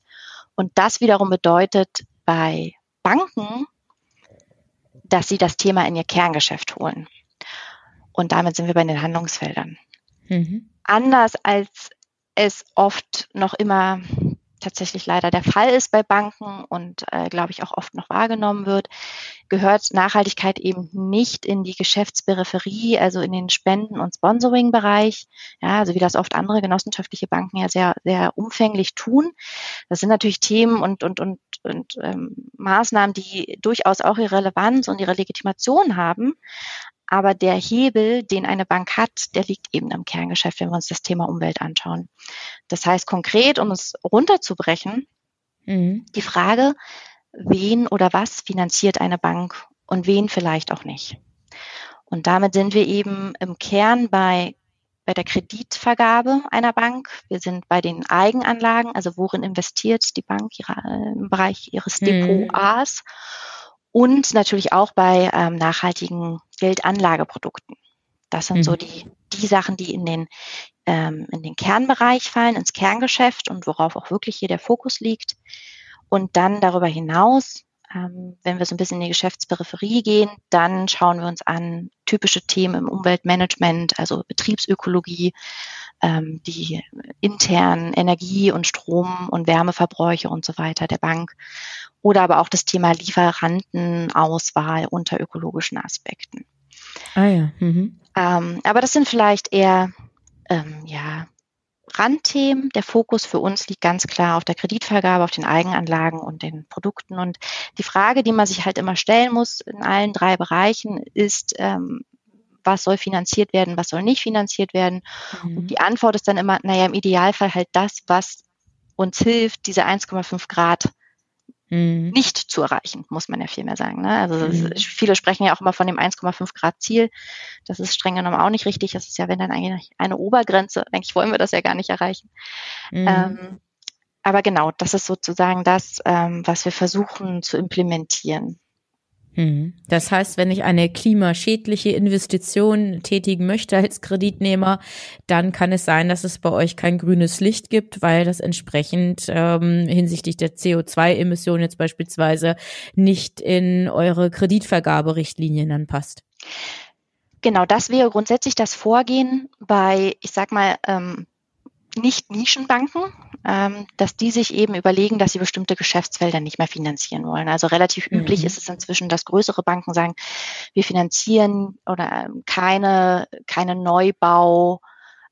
Und 0.54 0.72
das 0.74 1.00
wiederum 1.00 1.30
bedeutet 1.30 2.04
bei 2.24 2.74
Banken, 3.02 3.66
dass 5.04 5.28
sie 5.28 5.38
das 5.38 5.56
Thema 5.56 5.86
in 5.86 5.96
ihr 5.96 6.04
Kerngeschäft 6.04 6.76
holen. 6.76 7.08
Und 8.12 8.32
damit 8.32 8.56
sind 8.56 8.66
wir 8.66 8.74
bei 8.74 8.84
den 8.84 9.00
Handlungsfeldern. 9.00 9.78
Mhm. 10.30 10.70
Anders 10.84 11.34
als 11.42 11.90
es 12.34 12.64
oft 12.74 13.28
noch 13.34 13.52
immer 13.54 14.00
tatsächlich 14.60 15.06
leider 15.06 15.30
der 15.30 15.42
Fall 15.42 15.70
ist 15.70 15.90
bei 15.90 16.02
Banken 16.02 16.64
und 16.68 17.04
äh, 17.10 17.28
glaube 17.28 17.50
ich 17.50 17.62
auch 17.62 17.76
oft 17.76 17.94
noch 17.94 18.08
wahrgenommen 18.08 18.66
wird, 18.66 18.88
gehört 19.48 19.92
Nachhaltigkeit 19.92 20.58
eben 20.58 20.88
nicht 20.92 21.44
in 21.46 21.64
die 21.64 21.74
Geschäftsperipherie, 21.74 22.98
also 22.98 23.20
in 23.20 23.32
den 23.32 23.48
Spenden- 23.48 23.98
und 23.98 24.14
Sponsoring-Bereich, 24.14 25.26
ja, 25.60 25.78
also 25.78 25.94
wie 25.94 25.98
das 25.98 26.14
oft 26.14 26.34
andere 26.34 26.60
genossenschaftliche 26.60 27.26
Banken 27.26 27.56
ja 27.56 27.68
sehr, 27.68 27.94
sehr 28.04 28.36
umfänglich 28.36 28.94
tun. 28.94 29.32
Das 29.88 30.00
sind 30.00 30.10
natürlich 30.10 30.40
Themen 30.40 30.82
und, 30.82 31.02
und, 31.02 31.20
und, 31.20 31.40
und 31.62 31.94
ähm, 32.02 32.36
Maßnahmen, 32.56 33.14
die 33.14 33.58
durchaus 33.60 34.00
auch 34.00 34.18
ihre 34.18 34.36
Relevanz 34.36 34.88
und 34.88 35.00
ihre 35.00 35.14
Legitimation 35.14 35.96
haben. 35.96 36.34
Aber 37.10 37.34
der 37.34 37.54
Hebel, 37.54 38.22
den 38.22 38.46
eine 38.46 38.64
Bank 38.64 38.96
hat, 38.96 39.34
der 39.34 39.44
liegt 39.44 39.66
eben 39.72 39.90
im 39.90 40.04
Kerngeschäft, 40.04 40.60
wenn 40.60 40.70
wir 40.70 40.76
uns 40.76 40.86
das 40.86 41.02
Thema 41.02 41.28
Umwelt 41.28 41.60
anschauen. 41.60 42.08
Das 42.68 42.86
heißt 42.86 43.06
konkret, 43.06 43.58
um 43.58 43.72
es 43.72 43.94
runterzubrechen, 44.04 45.06
mhm. 45.66 46.06
die 46.14 46.22
Frage, 46.22 46.74
wen 47.32 47.88
oder 47.88 48.12
was 48.12 48.40
finanziert 48.40 49.00
eine 49.00 49.18
Bank 49.18 49.66
und 49.86 50.06
wen 50.06 50.28
vielleicht 50.28 50.72
auch 50.72 50.84
nicht. 50.84 51.18
Und 52.04 52.28
damit 52.28 52.54
sind 52.54 52.74
wir 52.74 52.86
eben 52.86 53.34
im 53.40 53.58
Kern 53.58 54.08
bei 54.08 54.54
bei 55.06 55.14
der 55.14 55.24
Kreditvergabe 55.24 56.42
einer 56.52 56.72
Bank. 56.72 57.08
Wir 57.28 57.40
sind 57.40 57.66
bei 57.66 57.80
den 57.80 58.06
Eigenanlagen, 58.08 58.94
also 58.94 59.16
worin 59.16 59.42
investiert 59.42 60.16
die 60.16 60.22
Bank 60.22 60.56
ihre, 60.56 60.74
im 61.16 61.28
Bereich 61.28 61.70
ihres 61.72 62.00
mhm. 62.00 62.06
Depots 62.06 63.02
und 63.90 64.34
natürlich 64.34 64.72
auch 64.72 64.92
bei 64.92 65.30
ähm, 65.32 65.56
nachhaltigen 65.56 66.38
Geldanlageprodukten. 66.60 67.76
Das 68.30 68.46
sind 68.46 68.58
mhm. 68.58 68.62
so 68.62 68.76
die, 68.76 69.06
die 69.32 69.46
Sachen, 69.46 69.76
die 69.76 69.92
in 69.92 70.06
den, 70.06 70.28
ähm, 70.86 71.26
in 71.32 71.42
den 71.42 71.56
Kernbereich 71.56 72.30
fallen, 72.30 72.56
ins 72.56 72.72
Kerngeschäft 72.72 73.50
und 73.50 73.66
worauf 73.66 73.96
auch 73.96 74.10
wirklich 74.10 74.36
hier 74.36 74.48
der 74.48 74.60
Fokus 74.60 75.00
liegt. 75.00 75.36
Und 76.08 76.36
dann 76.36 76.60
darüber 76.60 76.86
hinaus 76.86 77.64
ähm, 77.94 78.36
wenn 78.42 78.58
wir 78.58 78.66
so 78.66 78.74
ein 78.74 78.78
bisschen 78.78 78.96
in 78.98 79.02
die 79.02 79.08
Geschäftsperipherie 79.08 80.02
gehen, 80.02 80.30
dann 80.48 80.88
schauen 80.88 81.20
wir 81.20 81.26
uns 81.26 81.42
an 81.42 81.90
typische 82.06 82.40
Themen 82.42 82.74
im 82.74 82.88
Umweltmanagement, 82.88 83.98
also 83.98 84.22
Betriebsökologie, 84.28 85.32
ähm, 86.02 86.40
die 86.46 86.82
internen 87.20 87.92
Energie- 87.92 88.52
und 88.52 88.66
Strom- 88.66 89.28
und 89.28 89.46
Wärmeverbräuche 89.46 90.28
und 90.28 90.44
so 90.44 90.56
weiter 90.56 90.86
der 90.86 90.98
Bank. 90.98 91.32
Oder 92.02 92.22
aber 92.22 92.38
auch 92.40 92.48
das 92.48 92.64
Thema 92.64 92.92
Lieferantenauswahl 92.92 94.86
unter 94.90 95.20
ökologischen 95.20 95.78
Aspekten. 95.78 96.44
Ah 97.14 97.26
ja. 97.26 97.52
Mhm. 97.58 98.00
Ähm, 98.16 98.60
aber 98.64 98.80
das 98.80 98.92
sind 98.92 99.08
vielleicht 99.08 99.52
eher 99.52 99.92
ähm, 100.48 100.82
ja, 100.86 101.26
Randthemen. 101.98 102.70
Der 102.70 102.82
Fokus 102.82 103.24
für 103.24 103.38
uns 103.38 103.68
liegt 103.68 103.80
ganz 103.80 104.06
klar 104.06 104.36
auf 104.36 104.44
der 104.44 104.54
Kreditvergabe, 104.54 105.24
auf 105.24 105.30
den 105.30 105.44
Eigenanlagen 105.44 106.20
und 106.20 106.42
den 106.42 106.66
Produkten. 106.68 107.18
Und 107.18 107.38
die 107.78 107.82
Frage, 107.82 108.22
die 108.22 108.32
man 108.32 108.46
sich 108.46 108.64
halt 108.64 108.78
immer 108.78 108.96
stellen 108.96 109.32
muss 109.32 109.60
in 109.60 109.82
allen 109.82 110.12
drei 110.12 110.36
Bereichen, 110.36 111.02
ist, 111.14 111.54
ähm, 111.58 112.02
was 112.64 112.84
soll 112.84 112.98
finanziert 112.98 113.52
werden, 113.52 113.76
was 113.76 113.88
soll 113.88 114.02
nicht 114.02 114.22
finanziert 114.22 114.74
werden? 114.74 115.02
Mhm. 115.42 115.58
Und 115.58 115.66
die 115.68 115.80
Antwort 115.80 116.14
ist 116.14 116.28
dann 116.28 116.36
immer, 116.36 116.58
naja, 116.62 116.86
im 116.86 116.94
Idealfall 116.94 117.54
halt 117.54 117.68
das, 117.72 117.98
was 118.06 118.44
uns 118.96 119.18
hilft, 119.18 119.66
diese 119.66 119.84
1,5 119.84 120.46
Grad 120.48 120.90
mhm. 121.70 122.10
nicht 122.10 122.36
zu 122.36 122.62
erreichen, 122.62 123.06
muss 123.08 123.28
man 123.28 123.40
ja 123.40 123.46
vielmehr 123.46 123.76
sagen. 123.76 124.02
Ne? 124.02 124.18
Also 124.18 124.36
mhm. 124.36 124.72
viele 124.76 125.16
sprechen 125.16 125.44
ja 125.44 125.54
auch 125.54 125.60
immer 125.60 125.72
von 125.72 125.86
dem 125.86 125.98
1,5 125.98 126.52
Grad 126.54 126.74
Ziel. 126.80 127.10
Das 127.66 127.80
ist 127.80 127.94
streng 127.94 128.16
genommen 128.16 128.36
auch 128.36 128.50
nicht 128.50 128.66
richtig. 128.66 128.92
Das 128.92 129.08
ist 129.08 129.18
ja, 129.18 129.28
wenn 129.28 129.38
dann 129.38 129.50
eigentlich 129.50 129.90
eine 129.96 130.16
Obergrenze. 130.16 130.84
Eigentlich 130.92 131.14
wollen 131.14 131.30
wir 131.30 131.38
das 131.38 131.52
ja 131.52 131.60
gar 131.60 131.74
nicht 131.74 131.90
erreichen. 131.90 132.30
Mhm. 132.90 133.08
Ähm, 133.08 133.60
aber 134.22 134.42
genau, 134.42 134.70
das 134.76 134.92
ist 134.94 135.06
sozusagen 135.06 135.64
das, 135.64 136.00
ähm, 136.04 136.46
was 136.46 136.64
wir 136.64 136.72
versuchen 136.72 137.42
zu 137.42 137.56
implementieren. 137.56 138.60
Mhm. 139.40 139.72
Das 139.88 140.10
heißt, 140.10 140.36
wenn 140.36 140.50
ich 140.50 140.64
eine 140.64 140.90
klimaschädliche 140.90 141.90
Investition 141.90 143.00
tätigen 143.02 143.46
möchte 143.46 143.76
als 143.78 144.02
Kreditnehmer, 144.02 144.80
dann 145.26 145.52
kann 145.52 145.72
es 145.72 145.86
sein, 145.86 146.08
dass 146.10 146.24
es 146.24 146.38
bei 146.38 146.50
euch 146.50 146.76
kein 146.76 146.98
grünes 146.98 147.40
Licht 147.40 147.70
gibt, 147.70 148.02
weil 148.02 148.26
das 148.26 148.40
entsprechend 148.40 149.26
ähm, 149.28 149.86
hinsichtlich 149.88 150.36
der 150.36 150.56
CO2-Emission 150.56 151.60
jetzt 151.60 151.78
beispielsweise 151.78 152.56
nicht 152.94 153.40
in 153.40 153.88
eure 153.88 154.30
Kreditvergaberichtlinien 154.30 155.70
dann 155.70 155.86
passt. 155.86 156.22
Genau, 157.40 157.64
das 157.64 157.88
wäre 157.88 158.10
grundsätzlich 158.10 158.54
das 158.54 158.74
Vorgehen 158.74 159.48
bei, 159.58 160.16
ich 160.20 160.32
sag 160.32 160.52
mal, 160.52 160.76
ähm, 160.86 161.26
nicht 161.96 162.30
Nischenbanken, 162.30 163.02
ähm, 163.44 163.86
dass 163.96 164.16
die 164.16 164.30
sich 164.30 164.54
eben 164.54 164.74
überlegen, 164.74 165.18
dass 165.18 165.32
sie 165.32 165.38
bestimmte 165.38 165.76
Geschäftsfelder 165.76 166.40
nicht 166.40 166.58
mehr 166.58 166.68
finanzieren 166.68 167.24
wollen. 167.24 167.48
Also 167.48 167.66
relativ 167.66 168.10
mhm. 168.10 168.20
üblich 168.20 168.44
ist 168.44 168.58
es 168.58 168.68
inzwischen, 168.68 169.08
dass 169.08 169.24
größere 169.24 169.62
Banken 169.62 169.94
sagen, 169.94 170.14
wir 170.74 170.84
finanzieren 170.84 171.78
oder 171.86 172.26
ähm, 172.26 172.42
keine, 172.46 173.28
keine 173.46 173.74
Neubau, 173.74 174.80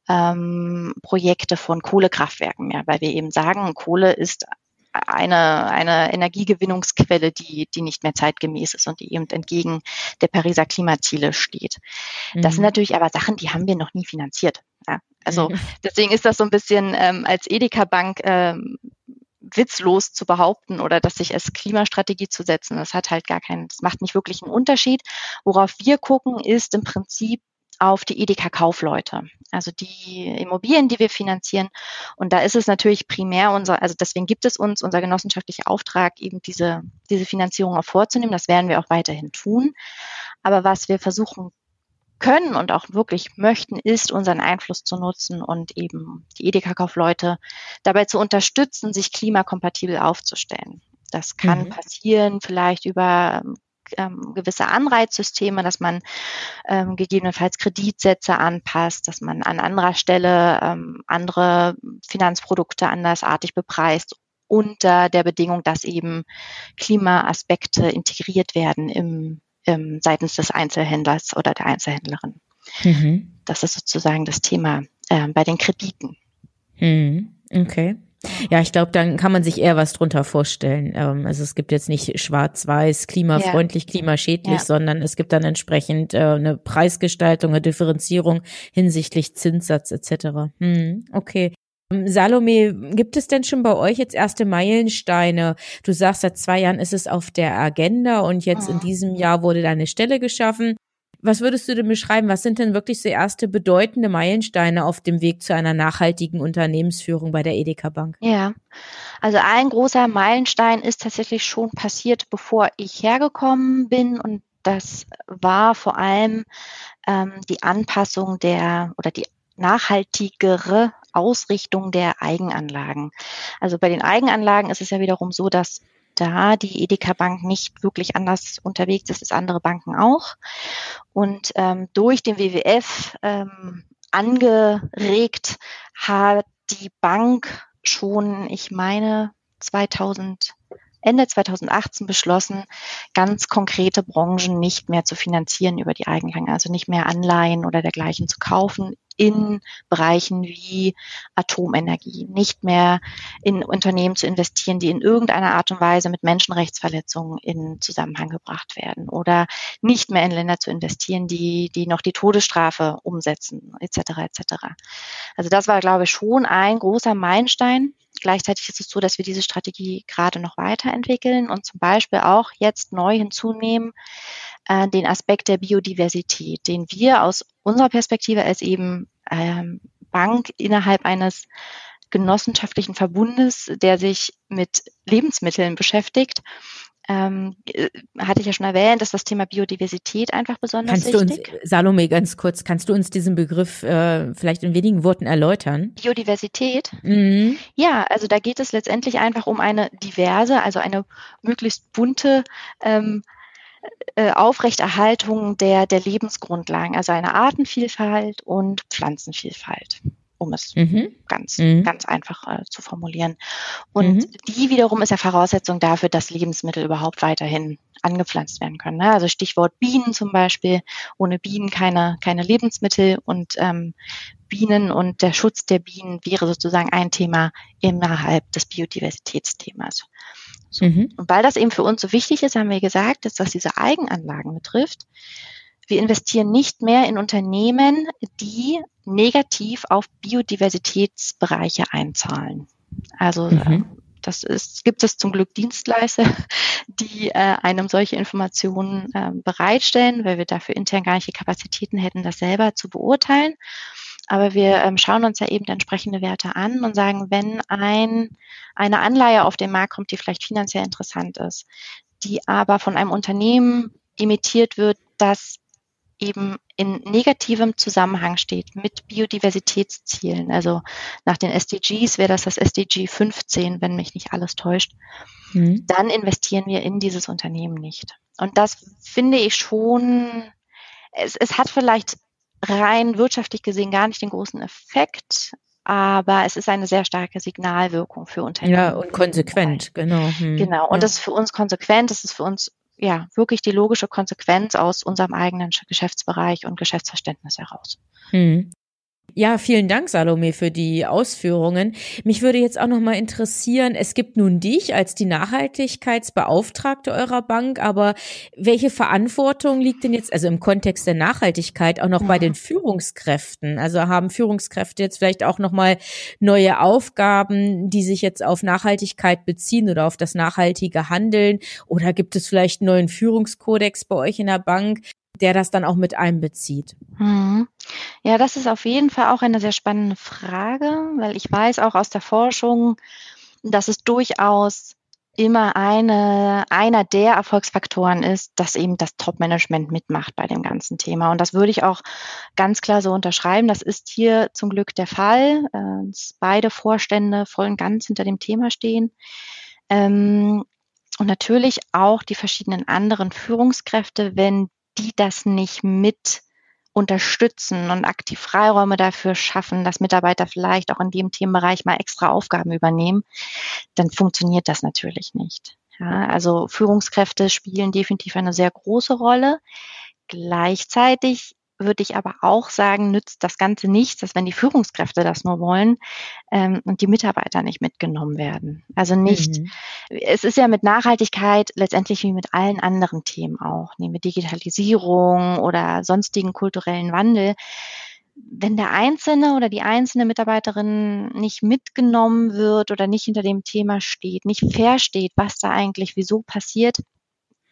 ähm, 0.08 0.94
Projekte 1.02 1.56
von 1.56 1.82
Kohlekraftwerken 1.82 2.66
mehr, 2.68 2.82
weil 2.86 3.00
wir 3.00 3.10
eben 3.10 3.30
sagen, 3.30 3.74
Kohle 3.74 4.12
ist 4.12 4.46
eine, 4.92 5.66
eine 5.70 6.12
Energiegewinnungsquelle, 6.12 7.30
die, 7.30 7.68
die 7.74 7.82
nicht 7.82 8.02
mehr 8.02 8.14
zeitgemäß 8.14 8.74
ist 8.74 8.86
und 8.86 9.00
die 9.00 9.12
eben 9.12 9.28
entgegen 9.30 9.80
der 10.20 10.28
Pariser 10.28 10.66
Klimaziele 10.66 11.32
steht. 11.32 11.76
Mhm. 12.34 12.42
Das 12.42 12.54
sind 12.54 12.62
mhm. 12.62 12.66
natürlich 12.66 12.94
aber 12.94 13.10
Sachen, 13.10 13.36
die 13.36 13.50
haben 13.50 13.66
wir 13.66 13.76
noch 13.76 13.94
nie 13.94 14.06
finanziert. 14.06 14.62
Ja, 14.86 14.98
also 15.28 15.50
deswegen 15.84 16.12
ist 16.12 16.24
das 16.24 16.36
so 16.36 16.44
ein 16.44 16.50
bisschen 16.50 16.94
ähm, 16.96 17.24
als 17.26 17.46
Edeka-Bank 17.46 18.20
ähm, 18.24 18.78
witzlos 19.40 20.12
zu 20.12 20.26
behaupten 20.26 20.80
oder 20.80 21.00
das 21.00 21.14
sich 21.14 21.32
als 21.34 21.52
Klimastrategie 21.52 22.28
zu 22.28 22.42
setzen. 22.42 22.76
Das 22.76 22.94
hat 22.94 23.10
halt 23.10 23.26
gar 23.26 23.40
keinen, 23.40 23.68
das 23.68 23.82
macht 23.82 24.02
nicht 24.02 24.14
wirklich 24.14 24.42
einen 24.42 24.52
Unterschied. 24.52 25.02
Worauf 25.44 25.74
wir 25.78 25.98
gucken, 25.98 26.38
ist 26.40 26.74
im 26.74 26.84
Prinzip 26.84 27.40
auf 27.80 28.04
die 28.04 28.20
Edeka-Kaufleute, 28.20 29.22
also 29.52 29.70
die 29.70 30.26
Immobilien, 30.26 30.88
die 30.88 30.98
wir 30.98 31.08
finanzieren. 31.08 31.68
Und 32.16 32.32
da 32.32 32.40
ist 32.40 32.56
es 32.56 32.66
natürlich 32.66 33.06
primär 33.06 33.52
unser, 33.52 33.80
also 33.82 33.94
deswegen 33.98 34.26
gibt 34.26 34.44
es 34.44 34.56
uns 34.56 34.82
unser 34.82 35.00
genossenschaftlicher 35.00 35.68
Auftrag, 35.68 36.20
eben 36.20 36.42
diese, 36.42 36.82
diese 37.08 37.24
Finanzierung 37.24 37.76
auch 37.76 37.84
vorzunehmen. 37.84 38.32
Das 38.32 38.48
werden 38.48 38.68
wir 38.68 38.80
auch 38.80 38.90
weiterhin 38.90 39.30
tun. 39.30 39.74
Aber 40.42 40.64
was 40.64 40.88
wir 40.88 40.98
versuchen 40.98 41.52
können 42.18 42.54
und 42.54 42.72
auch 42.72 42.86
wirklich 42.90 43.36
möchten, 43.36 43.76
ist 43.76 44.12
unseren 44.12 44.40
Einfluss 44.40 44.84
zu 44.84 44.96
nutzen 44.96 45.42
und 45.42 45.76
eben 45.76 46.26
die 46.38 46.46
Edeka-Kaufleute 46.46 47.38
dabei 47.82 48.04
zu 48.04 48.18
unterstützen, 48.18 48.92
sich 48.92 49.12
klimakompatibel 49.12 49.98
aufzustellen. 49.98 50.82
Das 51.10 51.36
kann 51.36 51.64
mhm. 51.64 51.68
passieren 51.70 52.40
vielleicht 52.42 52.84
über 52.84 53.42
ähm, 53.96 54.34
gewisse 54.34 54.66
Anreizsysteme, 54.66 55.62
dass 55.62 55.80
man 55.80 56.00
ähm, 56.66 56.96
gegebenenfalls 56.96 57.58
Kreditsätze 57.58 58.36
anpasst, 58.36 59.08
dass 59.08 59.20
man 59.20 59.42
an 59.42 59.60
anderer 59.60 59.94
Stelle 59.94 60.60
ähm, 60.62 61.02
andere 61.06 61.76
Finanzprodukte 62.06 62.88
andersartig 62.88 63.54
bepreist 63.54 64.16
unter 64.46 65.08
der 65.08 65.24
Bedingung, 65.24 65.62
dass 65.62 65.84
eben 65.84 66.24
Klimaaspekte 66.76 67.88
integriert 67.88 68.54
werden 68.54 68.88
im 68.88 69.40
ähm, 69.68 70.00
seitens 70.02 70.36
des 70.36 70.50
Einzelhändlers 70.50 71.36
oder 71.36 71.54
der 71.54 71.66
Einzelhändlerin. 71.66 72.34
Mhm. 72.82 73.32
Das 73.44 73.62
ist 73.62 73.74
sozusagen 73.74 74.24
das 74.24 74.40
Thema 74.40 74.82
äh, 75.08 75.28
bei 75.28 75.44
den 75.44 75.58
Krediten. 75.58 76.16
Mhm. 76.78 77.34
Okay. 77.52 77.96
Ja, 78.50 78.60
ich 78.60 78.72
glaube, 78.72 78.90
dann 78.90 79.16
kann 79.16 79.30
man 79.30 79.44
sich 79.44 79.60
eher 79.60 79.76
was 79.76 79.92
drunter 79.92 80.24
vorstellen. 80.24 80.92
Ähm, 80.94 81.24
also 81.26 81.42
es 81.42 81.54
gibt 81.54 81.70
jetzt 81.70 81.88
nicht 81.88 82.18
schwarz-weiß, 82.18 83.06
klimafreundlich, 83.06 83.84
ja. 83.84 83.90
klimaschädlich, 83.90 84.58
ja. 84.58 84.64
sondern 84.64 85.02
es 85.02 85.14
gibt 85.14 85.32
dann 85.32 85.44
entsprechend 85.44 86.14
äh, 86.14 86.18
eine 86.18 86.56
Preisgestaltung, 86.56 87.52
eine 87.52 87.60
Differenzierung 87.60 88.42
hinsichtlich 88.72 89.36
Zinssatz 89.36 89.92
etc. 89.92 90.50
Hm, 90.58 91.04
okay. 91.12 91.52
Ähm, 91.92 92.08
Salome, 92.08 92.74
gibt 92.94 93.16
es 93.16 93.28
denn 93.28 93.44
schon 93.44 93.62
bei 93.62 93.74
euch 93.74 93.98
jetzt 93.98 94.14
erste 94.14 94.44
Meilensteine? 94.44 95.56
Du 95.82 95.92
sagst, 95.92 96.22
seit 96.22 96.38
zwei 96.38 96.60
Jahren 96.60 96.80
ist 96.80 96.92
es 96.92 97.06
auf 97.06 97.30
der 97.30 97.58
Agenda 97.58 98.20
und 98.20 98.44
jetzt 98.44 98.68
mhm. 98.68 98.74
in 98.74 98.80
diesem 98.80 99.14
Jahr 99.14 99.42
wurde 99.42 99.62
deine 99.62 99.86
Stelle 99.86 100.20
geschaffen. 100.20 100.76
Was 101.20 101.40
würdest 101.40 101.68
du 101.68 101.74
denn 101.74 101.88
beschreiben? 101.88 102.28
Was 102.28 102.42
sind 102.42 102.60
denn 102.60 102.74
wirklich 102.74 103.02
so 103.02 103.08
erste 103.08 103.48
bedeutende 103.48 104.08
Meilensteine 104.08 104.84
auf 104.84 105.00
dem 105.00 105.20
Weg 105.20 105.42
zu 105.42 105.52
einer 105.52 105.74
nachhaltigen 105.74 106.40
Unternehmensführung 106.40 107.32
bei 107.32 107.42
der 107.42 107.54
Edeka 107.54 107.88
Bank? 107.88 108.16
Ja, 108.20 108.52
also 109.20 109.38
ein 109.42 109.68
großer 109.68 110.06
Meilenstein 110.06 110.80
ist 110.80 111.02
tatsächlich 111.02 111.44
schon 111.44 111.70
passiert, 111.70 112.30
bevor 112.30 112.68
ich 112.76 113.02
hergekommen 113.02 113.88
bin 113.88 114.20
und 114.20 114.42
das 114.62 115.06
war 115.26 115.74
vor 115.74 115.98
allem 115.98 116.44
ähm, 117.06 117.32
die 117.48 117.62
Anpassung 117.62 118.38
der 118.38 118.92
oder 118.96 119.10
die 119.10 119.24
nachhaltigere 119.56 120.92
Ausrichtung 121.12 121.90
der 121.90 122.22
Eigenanlagen. 122.22 123.10
Also 123.60 123.78
bei 123.78 123.88
den 123.88 124.02
Eigenanlagen 124.02 124.70
ist 124.70 124.80
es 124.80 124.90
ja 124.90 125.00
wiederum 125.00 125.32
so, 125.32 125.48
dass 125.48 125.80
da 126.14 126.56
die 126.56 126.82
Edeka 126.82 127.12
Bank 127.12 127.44
nicht 127.44 127.82
wirklich 127.82 128.16
anders 128.16 128.58
unterwegs 128.62 129.10
ist 129.10 129.22
als 129.22 129.32
andere 129.32 129.60
Banken 129.60 129.96
auch. 129.96 130.34
Und 131.12 131.52
ähm, 131.54 131.88
durch 131.92 132.22
den 132.22 132.38
WWF 132.38 133.16
ähm, 133.22 133.84
angeregt 134.10 135.58
hat 135.94 136.46
die 136.70 136.90
Bank 137.00 137.66
schon, 137.82 138.48
ich 138.50 138.70
meine, 138.70 139.32
2000 139.60 140.54
Ende 141.00 141.26
2018 141.26 142.06
beschlossen, 142.06 142.64
ganz 143.14 143.48
konkrete 143.48 144.02
Branchen 144.02 144.58
nicht 144.58 144.88
mehr 144.88 145.04
zu 145.04 145.14
finanzieren 145.14 145.78
über 145.78 145.94
die 145.94 146.06
Eigenlänge, 146.06 146.52
also 146.52 146.70
nicht 146.70 146.88
mehr 146.88 147.06
Anleihen 147.06 147.64
oder 147.64 147.82
dergleichen 147.82 148.28
zu 148.28 148.38
kaufen 148.38 148.96
in 149.18 149.60
Bereichen 149.90 150.44
wie 150.44 150.94
Atomenergie, 151.34 152.26
nicht 152.30 152.62
mehr 152.62 153.00
in 153.42 153.64
Unternehmen 153.64 154.16
zu 154.16 154.26
investieren, 154.26 154.78
die 154.78 154.90
in 154.90 155.00
irgendeiner 155.00 155.54
Art 155.54 155.70
und 155.72 155.80
Weise 155.80 156.08
mit 156.08 156.22
Menschenrechtsverletzungen 156.22 157.38
in 157.42 157.80
Zusammenhang 157.80 158.28
gebracht 158.28 158.76
werden 158.76 159.08
oder 159.08 159.46
nicht 159.82 160.10
mehr 160.10 160.24
in 160.24 160.30
Länder 160.30 160.60
zu 160.60 160.70
investieren, 160.70 161.26
die, 161.26 161.70
die 161.74 161.88
noch 161.88 162.00
die 162.00 162.12
Todesstrafe 162.12 162.98
umsetzen, 163.02 163.72
etc. 163.80 163.98
etc. 164.18 164.54
Also 165.36 165.50
das 165.50 165.66
war, 165.66 165.80
glaube 165.80 166.04
ich, 166.04 166.10
schon 166.10 166.46
ein 166.46 166.78
großer 166.78 167.14
Meilenstein 167.14 167.94
Gleichzeitig 168.20 168.68
ist 168.68 168.80
es 168.80 168.88
so, 168.88 169.00
dass 169.00 169.18
wir 169.18 169.24
diese 169.24 169.42
Strategie 169.42 170.04
gerade 170.06 170.40
noch 170.40 170.56
weiterentwickeln 170.56 171.50
und 171.50 171.64
zum 171.64 171.78
Beispiel 171.78 172.20
auch 172.20 172.50
jetzt 172.58 172.92
neu 172.92 173.16
hinzunehmen 173.16 173.92
äh, 174.66 174.88
den 174.88 175.06
Aspekt 175.06 175.48
der 175.48 175.58
Biodiversität, 175.58 176.66
den 176.66 176.86
wir 176.90 177.22
aus 177.22 177.44
unserer 177.62 177.88
Perspektive 177.88 178.44
als 178.44 178.62
eben 178.62 179.08
ähm, 179.30 179.80
Bank 180.10 180.52
innerhalb 180.56 181.04
eines 181.04 181.44
genossenschaftlichen 182.10 182.94
Verbundes, 182.94 183.70
der 183.76 183.98
sich 183.98 184.32
mit 184.48 184.82
Lebensmitteln 185.06 185.74
beschäftigt 185.74 186.42
ähm, 187.08 187.56
äh, 187.72 187.88
hatte 188.18 188.40
ich 188.40 188.46
ja 188.46 188.52
schon 188.52 188.66
erwähnt, 188.66 189.00
ist 189.00 189.14
das 189.14 189.24
Thema 189.24 189.46
Biodiversität 189.46 190.34
einfach 190.34 190.58
besonders 190.58 190.92
kannst 190.92 191.12
wichtig. 191.12 191.44
Du 191.44 191.52
uns, 191.52 191.70
Salome, 191.70 192.08
ganz 192.08 192.36
kurz, 192.36 192.64
kannst 192.64 192.88
du 192.88 192.92
uns 192.92 193.08
diesen 193.10 193.34
Begriff 193.34 193.82
äh, 193.82 194.34
vielleicht 194.34 194.62
in 194.62 194.74
wenigen 194.74 195.04
Worten 195.04 195.26
erläutern? 195.26 195.94
Biodiversität? 195.94 196.90
Mhm. 197.02 197.56
Ja, 197.74 198.04
also 198.10 198.26
da 198.26 198.38
geht 198.38 198.60
es 198.60 198.72
letztendlich 198.72 199.18
einfach 199.18 199.46
um 199.46 199.58
eine 199.58 199.90
diverse, 200.02 200.62
also 200.62 200.78
eine 200.78 201.06
möglichst 201.40 201.92
bunte 201.92 202.44
ähm, 202.82 203.22
äh, 204.14 204.32
Aufrechterhaltung 204.32 205.56
der, 205.56 205.86
der 205.86 206.00
Lebensgrundlagen, 206.00 206.94
also 206.94 207.12
eine 207.12 207.34
Artenvielfalt 207.34 208.42
und 208.42 208.82
Pflanzenvielfalt 208.90 210.02
um 210.38 210.52
es 210.52 210.74
mhm. 210.74 211.14
ganz, 211.26 211.58
mhm. 211.58 211.82
ganz 211.82 212.04
einfach 212.04 212.46
äh, 212.46 212.64
zu 212.70 212.80
formulieren. 212.80 213.36
Und 213.92 214.16
mhm. 214.16 214.30
die 214.46 214.70
wiederum 214.70 215.02
ist 215.02 215.10
ja 215.10 215.16
Voraussetzung 215.16 215.80
dafür, 215.80 216.08
dass 216.08 216.30
Lebensmittel 216.30 216.84
überhaupt 216.84 217.22
weiterhin 217.22 217.78
angepflanzt 218.02 218.60
werden 218.60 218.78
können. 218.78 218.98
Ne? 218.98 219.12
Also 219.12 219.28
Stichwort 219.28 219.78
Bienen 219.78 220.12
zum 220.12 220.32
Beispiel. 220.32 220.80
Ohne 221.16 221.38
Bienen 221.38 221.70
keine, 221.70 222.16
keine 222.20 222.42
Lebensmittel 222.42 223.18
und 223.24 223.54
ähm, 223.58 223.94
Bienen 224.48 224.90
und 224.90 225.22
der 225.22 225.32
Schutz 225.32 225.66
der 225.66 225.78
Bienen 225.78 226.20
wäre 226.24 226.46
sozusagen 226.46 226.90
ein 226.90 227.10
Thema 227.10 227.52
innerhalb 227.80 228.50
des 228.52 228.66
Biodiversitätsthemas. 228.66 230.04
So. 230.70 230.86
Mhm. 230.86 231.12
Und 231.16 231.28
weil 231.28 231.42
das 231.42 231.56
eben 231.56 231.70
für 231.70 231.82
uns 231.82 232.00
so 232.00 232.12
wichtig 232.12 232.42
ist, 232.42 232.56
haben 232.56 232.70
wir 232.70 232.80
gesagt, 232.80 233.24
dass 233.24 233.38
was 233.38 233.50
diese 233.50 233.76
Eigenanlagen 233.76 234.54
betrifft, 234.54 235.06
wir 235.88 235.98
investieren 235.98 236.50
nicht 236.50 236.82
mehr 236.82 237.06
in 237.06 237.18
Unternehmen, 237.18 238.06
die 238.40 238.80
negativ 239.04 239.84
auf 239.88 240.08
Biodiversitätsbereiche 240.20 241.84
einzahlen. 241.90 242.68
Also 243.18 243.50
mhm. 243.50 243.62
Ähm, 243.66 243.98
das 244.22 244.42
ist, 244.42 244.84
gibt 244.84 245.02
es 245.04 245.16
zum 245.16 245.32
Glück 245.32 245.54
Dienstleister, 245.54 246.24
die 246.86 247.28
äh, 247.28 247.32
einem 247.62 247.88
solche 247.88 248.16
Informationen 248.16 249.12
äh, 249.14 249.30
bereitstellen, 249.32 250.24
weil 250.24 250.38
wir 250.38 250.44
dafür 250.44 250.76
intern 250.76 251.02
gar 251.02 251.14
nicht 251.14 251.28
die 251.28 251.32
Kapazitäten 251.32 251.98
hätten, 251.98 252.22
das 252.22 252.38
selber 252.38 252.74
zu 252.74 252.88
beurteilen. 252.90 253.54
Aber 254.26 254.52
wir 254.52 254.82
ähm, 254.82 254.98
schauen 254.98 255.24
uns 255.24 255.38
ja 255.38 255.48
eben 255.48 255.64
entsprechende 255.66 256.20
Werte 256.20 256.54
an 256.54 256.84
und 256.84 256.94
sagen, 256.94 257.30
wenn 257.30 257.62
ein, 257.68 258.36
eine 258.74 258.98
Anleihe 258.98 259.44
auf 259.44 259.56
den 259.56 259.70
Markt 259.70 259.94
kommt, 259.94 260.10
die 260.10 260.18
vielleicht 260.18 260.44
finanziell 260.44 260.84
interessant 260.84 261.38
ist, 261.38 261.64
die 262.22 262.46
aber 262.46 262.78
von 262.78 262.96
einem 262.98 263.10
Unternehmen 263.10 263.94
imitiert 264.16 264.76
wird, 264.76 264.98
das 265.16 265.56
eben 266.20 266.56
in 266.76 266.96
negativem 267.04 267.76
Zusammenhang 267.76 268.36
steht 268.36 268.74
mit 268.74 269.06
Biodiversitätszielen. 269.08 270.50
Also 270.50 270.82
nach 271.24 271.36
den 271.36 271.50
SDGs 271.50 272.18
wäre 272.18 272.28
das 272.28 272.42
das 272.42 272.58
SDG 272.58 273.06
15, 273.06 273.80
wenn 273.80 273.96
mich 273.96 274.14
nicht 274.14 274.32
alles 274.32 274.56
täuscht. 274.56 274.92
Mhm. 275.52 275.86
Dann 275.86 276.10
investieren 276.10 276.66
wir 276.66 276.82
in 276.82 277.00
dieses 277.00 277.28
Unternehmen 277.28 277.74
nicht. 277.74 278.16
Und 278.38 278.58
das 278.58 278.84
finde 279.00 279.38
ich 279.38 279.56
schon, 279.56 280.42
es, 281.12 281.36
es 281.36 281.58
hat 281.58 281.68
vielleicht 281.68 282.18
rein 282.64 283.18
wirtschaftlich 283.18 283.62
gesehen 283.62 283.90
gar 283.90 284.08
nicht 284.08 284.22
den 284.22 284.30
großen 284.30 284.60
Effekt, 284.60 285.54
aber 285.84 286.44
es 286.44 286.56
ist 286.56 286.68
eine 286.68 286.86
sehr 286.86 287.04
starke 287.04 287.40
Signalwirkung 287.40 288.26
für 288.26 288.42
Unternehmen. 288.42 288.76
Ja, 288.76 288.92
und 288.94 289.12
konsequent, 289.12 289.94
genau. 289.94 290.28
Hm. 290.38 290.56
Genau, 290.56 290.86
und 290.86 290.96
ja. 290.96 291.00
das 291.00 291.12
ist 291.12 291.20
für 291.20 291.30
uns 291.30 291.52
konsequent, 291.52 292.10
das 292.10 292.24
ist 292.24 292.32
für 292.32 292.42
uns 292.42 292.72
ja 292.98 293.28
wirklich 293.34 293.62
die 293.62 293.70
logische 293.70 294.08
Konsequenz 294.08 294.74
aus 294.74 295.02
unserem 295.02 295.32
eigenen 295.32 295.70
Geschäftsbereich 295.88 296.66
und 296.66 296.78
Geschäftsverständnis 296.78 297.58
heraus. 297.58 297.98
Hm. 298.30 298.70
Ja, 299.34 299.58
vielen 299.58 299.86
Dank, 299.86 300.08
Salome, 300.08 300.52
für 300.52 300.70
die 300.72 301.06
Ausführungen. 301.06 301.94
Mich 302.24 302.42
würde 302.42 302.58
jetzt 302.58 302.80
auch 302.80 302.88
noch 302.88 302.98
mal 302.98 303.12
interessieren, 303.12 303.94
es 303.94 304.14
gibt 304.14 304.36
nun 304.36 304.58
dich 304.58 304.94
als 304.94 305.14
die 305.14 305.26
Nachhaltigkeitsbeauftragte 305.26 307.12
eurer 307.12 307.42
Bank, 307.42 307.78
aber 307.80 308.14
welche 308.56 308.90
Verantwortung 308.90 309.80
liegt 309.80 310.02
denn 310.02 310.12
jetzt, 310.12 310.32
also 310.32 310.48
im 310.48 310.58
Kontext 310.58 311.06
der 311.06 311.14
Nachhaltigkeit, 311.14 312.00
auch 312.00 312.08
noch 312.08 312.24
bei 312.24 312.40
den 312.40 312.54
Führungskräften? 312.54 313.78
Also 313.78 314.00
haben 314.00 314.30
Führungskräfte 314.30 315.04
jetzt 315.04 315.18
vielleicht 315.18 315.44
auch 315.44 315.60
noch 315.60 315.72
mal 315.72 315.98
neue 316.40 316.80
Aufgaben, 316.80 317.90
die 317.90 318.02
sich 318.02 318.22
jetzt 318.22 318.44
auf 318.44 318.64
Nachhaltigkeit 318.64 319.44
beziehen 319.44 319.88
oder 319.88 320.06
auf 320.06 320.16
das 320.16 320.34
nachhaltige 320.34 321.10
Handeln? 321.10 321.60
Oder 321.86 322.12
gibt 322.12 322.34
es 322.34 322.48
vielleicht 322.48 322.80
einen 322.80 322.86
neuen 322.86 323.08
Führungskodex 323.08 324.04
bei 324.04 324.16
euch 324.16 324.40
in 324.40 324.46
der 324.46 324.58
Bank, 324.58 325.00
der 325.40 325.54
das 325.54 325.70
dann 325.70 325.84
auch 325.84 325.96
mit 325.96 326.16
einbezieht? 326.16 326.96
Mhm. 327.18 327.68
Ja, 328.22 328.38
das 328.38 328.56
ist 328.56 328.66
auf 328.68 328.84
jeden 328.84 329.10
Fall 329.10 329.32
auch 329.32 329.42
eine 329.42 329.60
sehr 329.60 329.72
spannende 329.72 330.16
Frage, 330.16 330.86
weil 331.16 331.36
ich 331.36 331.50
weiß 331.50 331.78
auch 331.78 331.94
aus 331.94 332.10
der 332.10 332.20
Forschung, 332.20 332.96
dass 333.62 333.88
es 333.88 333.98
durchaus 333.98 334.94
immer 335.38 335.76
eine, 335.76 336.64
einer 336.68 337.04
der 337.04 337.34
Erfolgsfaktoren 337.34 338.24
ist, 338.24 338.52
dass 338.56 338.74
eben 338.74 338.96
das 338.96 339.16
Top-Management 339.16 339.92
mitmacht 339.92 340.34
bei 340.34 340.48
dem 340.48 340.62
ganzen 340.62 340.98
Thema. 340.98 341.30
Und 341.30 341.40
das 341.40 341.54
würde 341.54 341.70
ich 341.70 341.84
auch 341.84 342.00
ganz 342.56 342.80
klar 342.80 343.02
so 343.02 343.12
unterschreiben. 343.12 343.68
Das 343.68 343.80
ist 343.80 344.08
hier 344.08 344.50
zum 344.52 344.68
Glück 344.68 344.96
der 344.96 345.06
Fall, 345.06 345.62
dass 346.06 346.34
beide 346.40 346.70
Vorstände 346.70 347.46
voll 347.46 347.66
und 347.66 347.76
ganz 347.76 348.06
hinter 348.06 348.24
dem 348.24 348.40
Thema 348.40 348.72
stehen. 348.72 349.12
Ähm, 349.88 350.64
und 351.20 351.26
natürlich 351.26 351.80
auch 351.92 352.24
die 352.24 352.34
verschiedenen 352.34 352.86
anderen 352.88 353.30
Führungskräfte, 353.30 354.32
wenn 354.34 354.70
die 354.98 355.12
das 355.16 355.46
nicht 355.46 355.84
mit 355.84 356.42
unterstützen 356.92 357.90
und 357.90 358.04
aktiv 358.04 358.38
Freiräume 358.38 358.96
dafür 358.96 359.34
schaffen, 359.34 359.84
dass 359.84 360.00
Mitarbeiter 360.00 360.46
vielleicht 360.46 360.90
auch 360.90 361.00
in 361.00 361.10
dem 361.10 361.30
Themenbereich 361.30 361.84
mal 361.84 361.96
extra 361.96 362.30
Aufgaben 362.30 362.72
übernehmen, 362.72 363.22
dann 363.94 364.10
funktioniert 364.10 364.68
das 364.68 364.82
natürlich 364.82 365.34
nicht. 365.34 365.76
Ja, 365.98 366.26
also 366.26 366.68
Führungskräfte 366.68 367.50
spielen 367.50 367.92
definitiv 367.92 368.36
eine 368.36 368.52
sehr 368.52 368.70
große 368.70 369.14
Rolle. 369.14 369.60
Gleichzeitig 370.26 371.54
würde 371.78 372.02
ich 372.02 372.16
aber 372.16 372.34
auch 372.42 372.70
sagen, 372.70 373.10
nützt 373.10 373.42
das 373.44 373.58
Ganze 373.58 373.88
nichts, 373.88 374.20
dass 374.20 374.34
wenn 374.34 374.46
die 374.46 374.52
Führungskräfte 374.52 375.22
das 375.22 375.44
nur 375.44 375.60
wollen 375.60 375.96
ähm, 376.50 376.80
und 376.84 377.00
die 377.00 377.06
Mitarbeiter 377.06 377.62
nicht 377.62 377.80
mitgenommen 377.80 378.36
werden. 378.36 378.84
Also 378.94 379.14
nicht, 379.14 379.58
mhm. 379.58 379.70
es 380.10 380.44
ist 380.44 380.56
ja 380.56 380.68
mit 380.68 380.82
Nachhaltigkeit 380.82 381.70
letztendlich 381.74 382.22
wie 382.22 382.32
mit 382.32 382.52
allen 382.52 382.80
anderen 382.80 383.24
Themen 383.24 383.60
auch, 383.60 383.92
nehmen 383.98 384.14
wir 384.14 384.20
Digitalisierung 384.20 385.58
oder 385.58 386.04
sonstigen 386.04 386.52
kulturellen 386.52 387.12
Wandel. 387.12 387.54
Wenn 388.34 388.76
der 388.76 388.92
Einzelne 388.92 389.56
oder 389.56 389.68
die 389.68 389.82
einzelne 389.82 390.24
Mitarbeiterin 390.24 391.28
nicht 391.30 391.62
mitgenommen 391.62 392.52
wird 392.52 392.92
oder 392.92 393.08
nicht 393.08 393.24
hinter 393.24 393.42
dem 393.42 393.64
Thema 393.64 394.00
steht, 394.00 394.44
nicht 394.44 394.72
versteht, 394.72 395.32
was 395.34 395.58
da 395.58 395.70
eigentlich 395.70 396.14
wieso 396.14 396.42
passiert, 396.42 396.98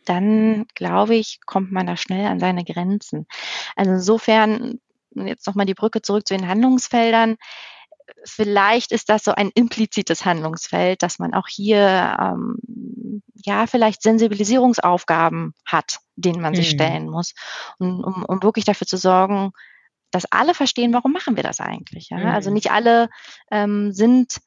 dann 0.09 0.67
glaube 0.75 1.15
ich, 1.15 1.41
kommt 1.45 1.73
man 1.73 1.87
da 1.87 1.97
schnell 1.97 2.27
an 2.27 2.41
seine 2.41 2.65
Grenzen. 2.65 3.27
Also 3.75 3.93
insofern, 3.93 4.81
jetzt 5.15 5.47
nochmal 5.47 5.67
die 5.67 5.75
Brücke 5.75 6.03
zurück 6.03 6.27
zu 6.27 6.37
den 6.37 6.49
Handlungsfeldern. 6.49 7.37
Vielleicht 8.25 8.93
ist 8.93 9.09
das 9.09 9.25
so 9.25 9.33
ein 9.33 9.51
implizites 9.55 10.25
Handlungsfeld, 10.25 11.03
dass 11.03 11.19
man 11.19 11.35
auch 11.35 11.49
hier 11.49 12.17
ähm, 12.21 13.23
ja 13.45 13.67
vielleicht 13.67 14.03
Sensibilisierungsaufgaben 14.03 15.55
hat, 15.65 15.99
denen 16.15 16.41
man 16.41 16.55
sich 16.55 16.73
mhm. 16.73 16.77
stellen 16.77 17.09
muss, 17.09 17.35
um, 17.79 18.03
um, 18.03 18.25
um 18.25 18.43
wirklich 18.43 18.65
dafür 18.65 18.87
zu 18.87 18.97
sorgen, 18.97 19.51
dass 20.13 20.31
alle 20.31 20.55
verstehen, 20.55 20.93
warum 20.93 21.13
machen 21.13 21.37
wir 21.37 21.43
das 21.43 21.61
eigentlich. 21.61 22.11
Ja? 22.11 22.17
Also 22.19 22.27
mhm. 22.27 22.35
Also 22.35 22.51
nicht 22.51 22.71
alle 22.71 23.09
ähm, 23.51 23.93
sind 23.93 24.39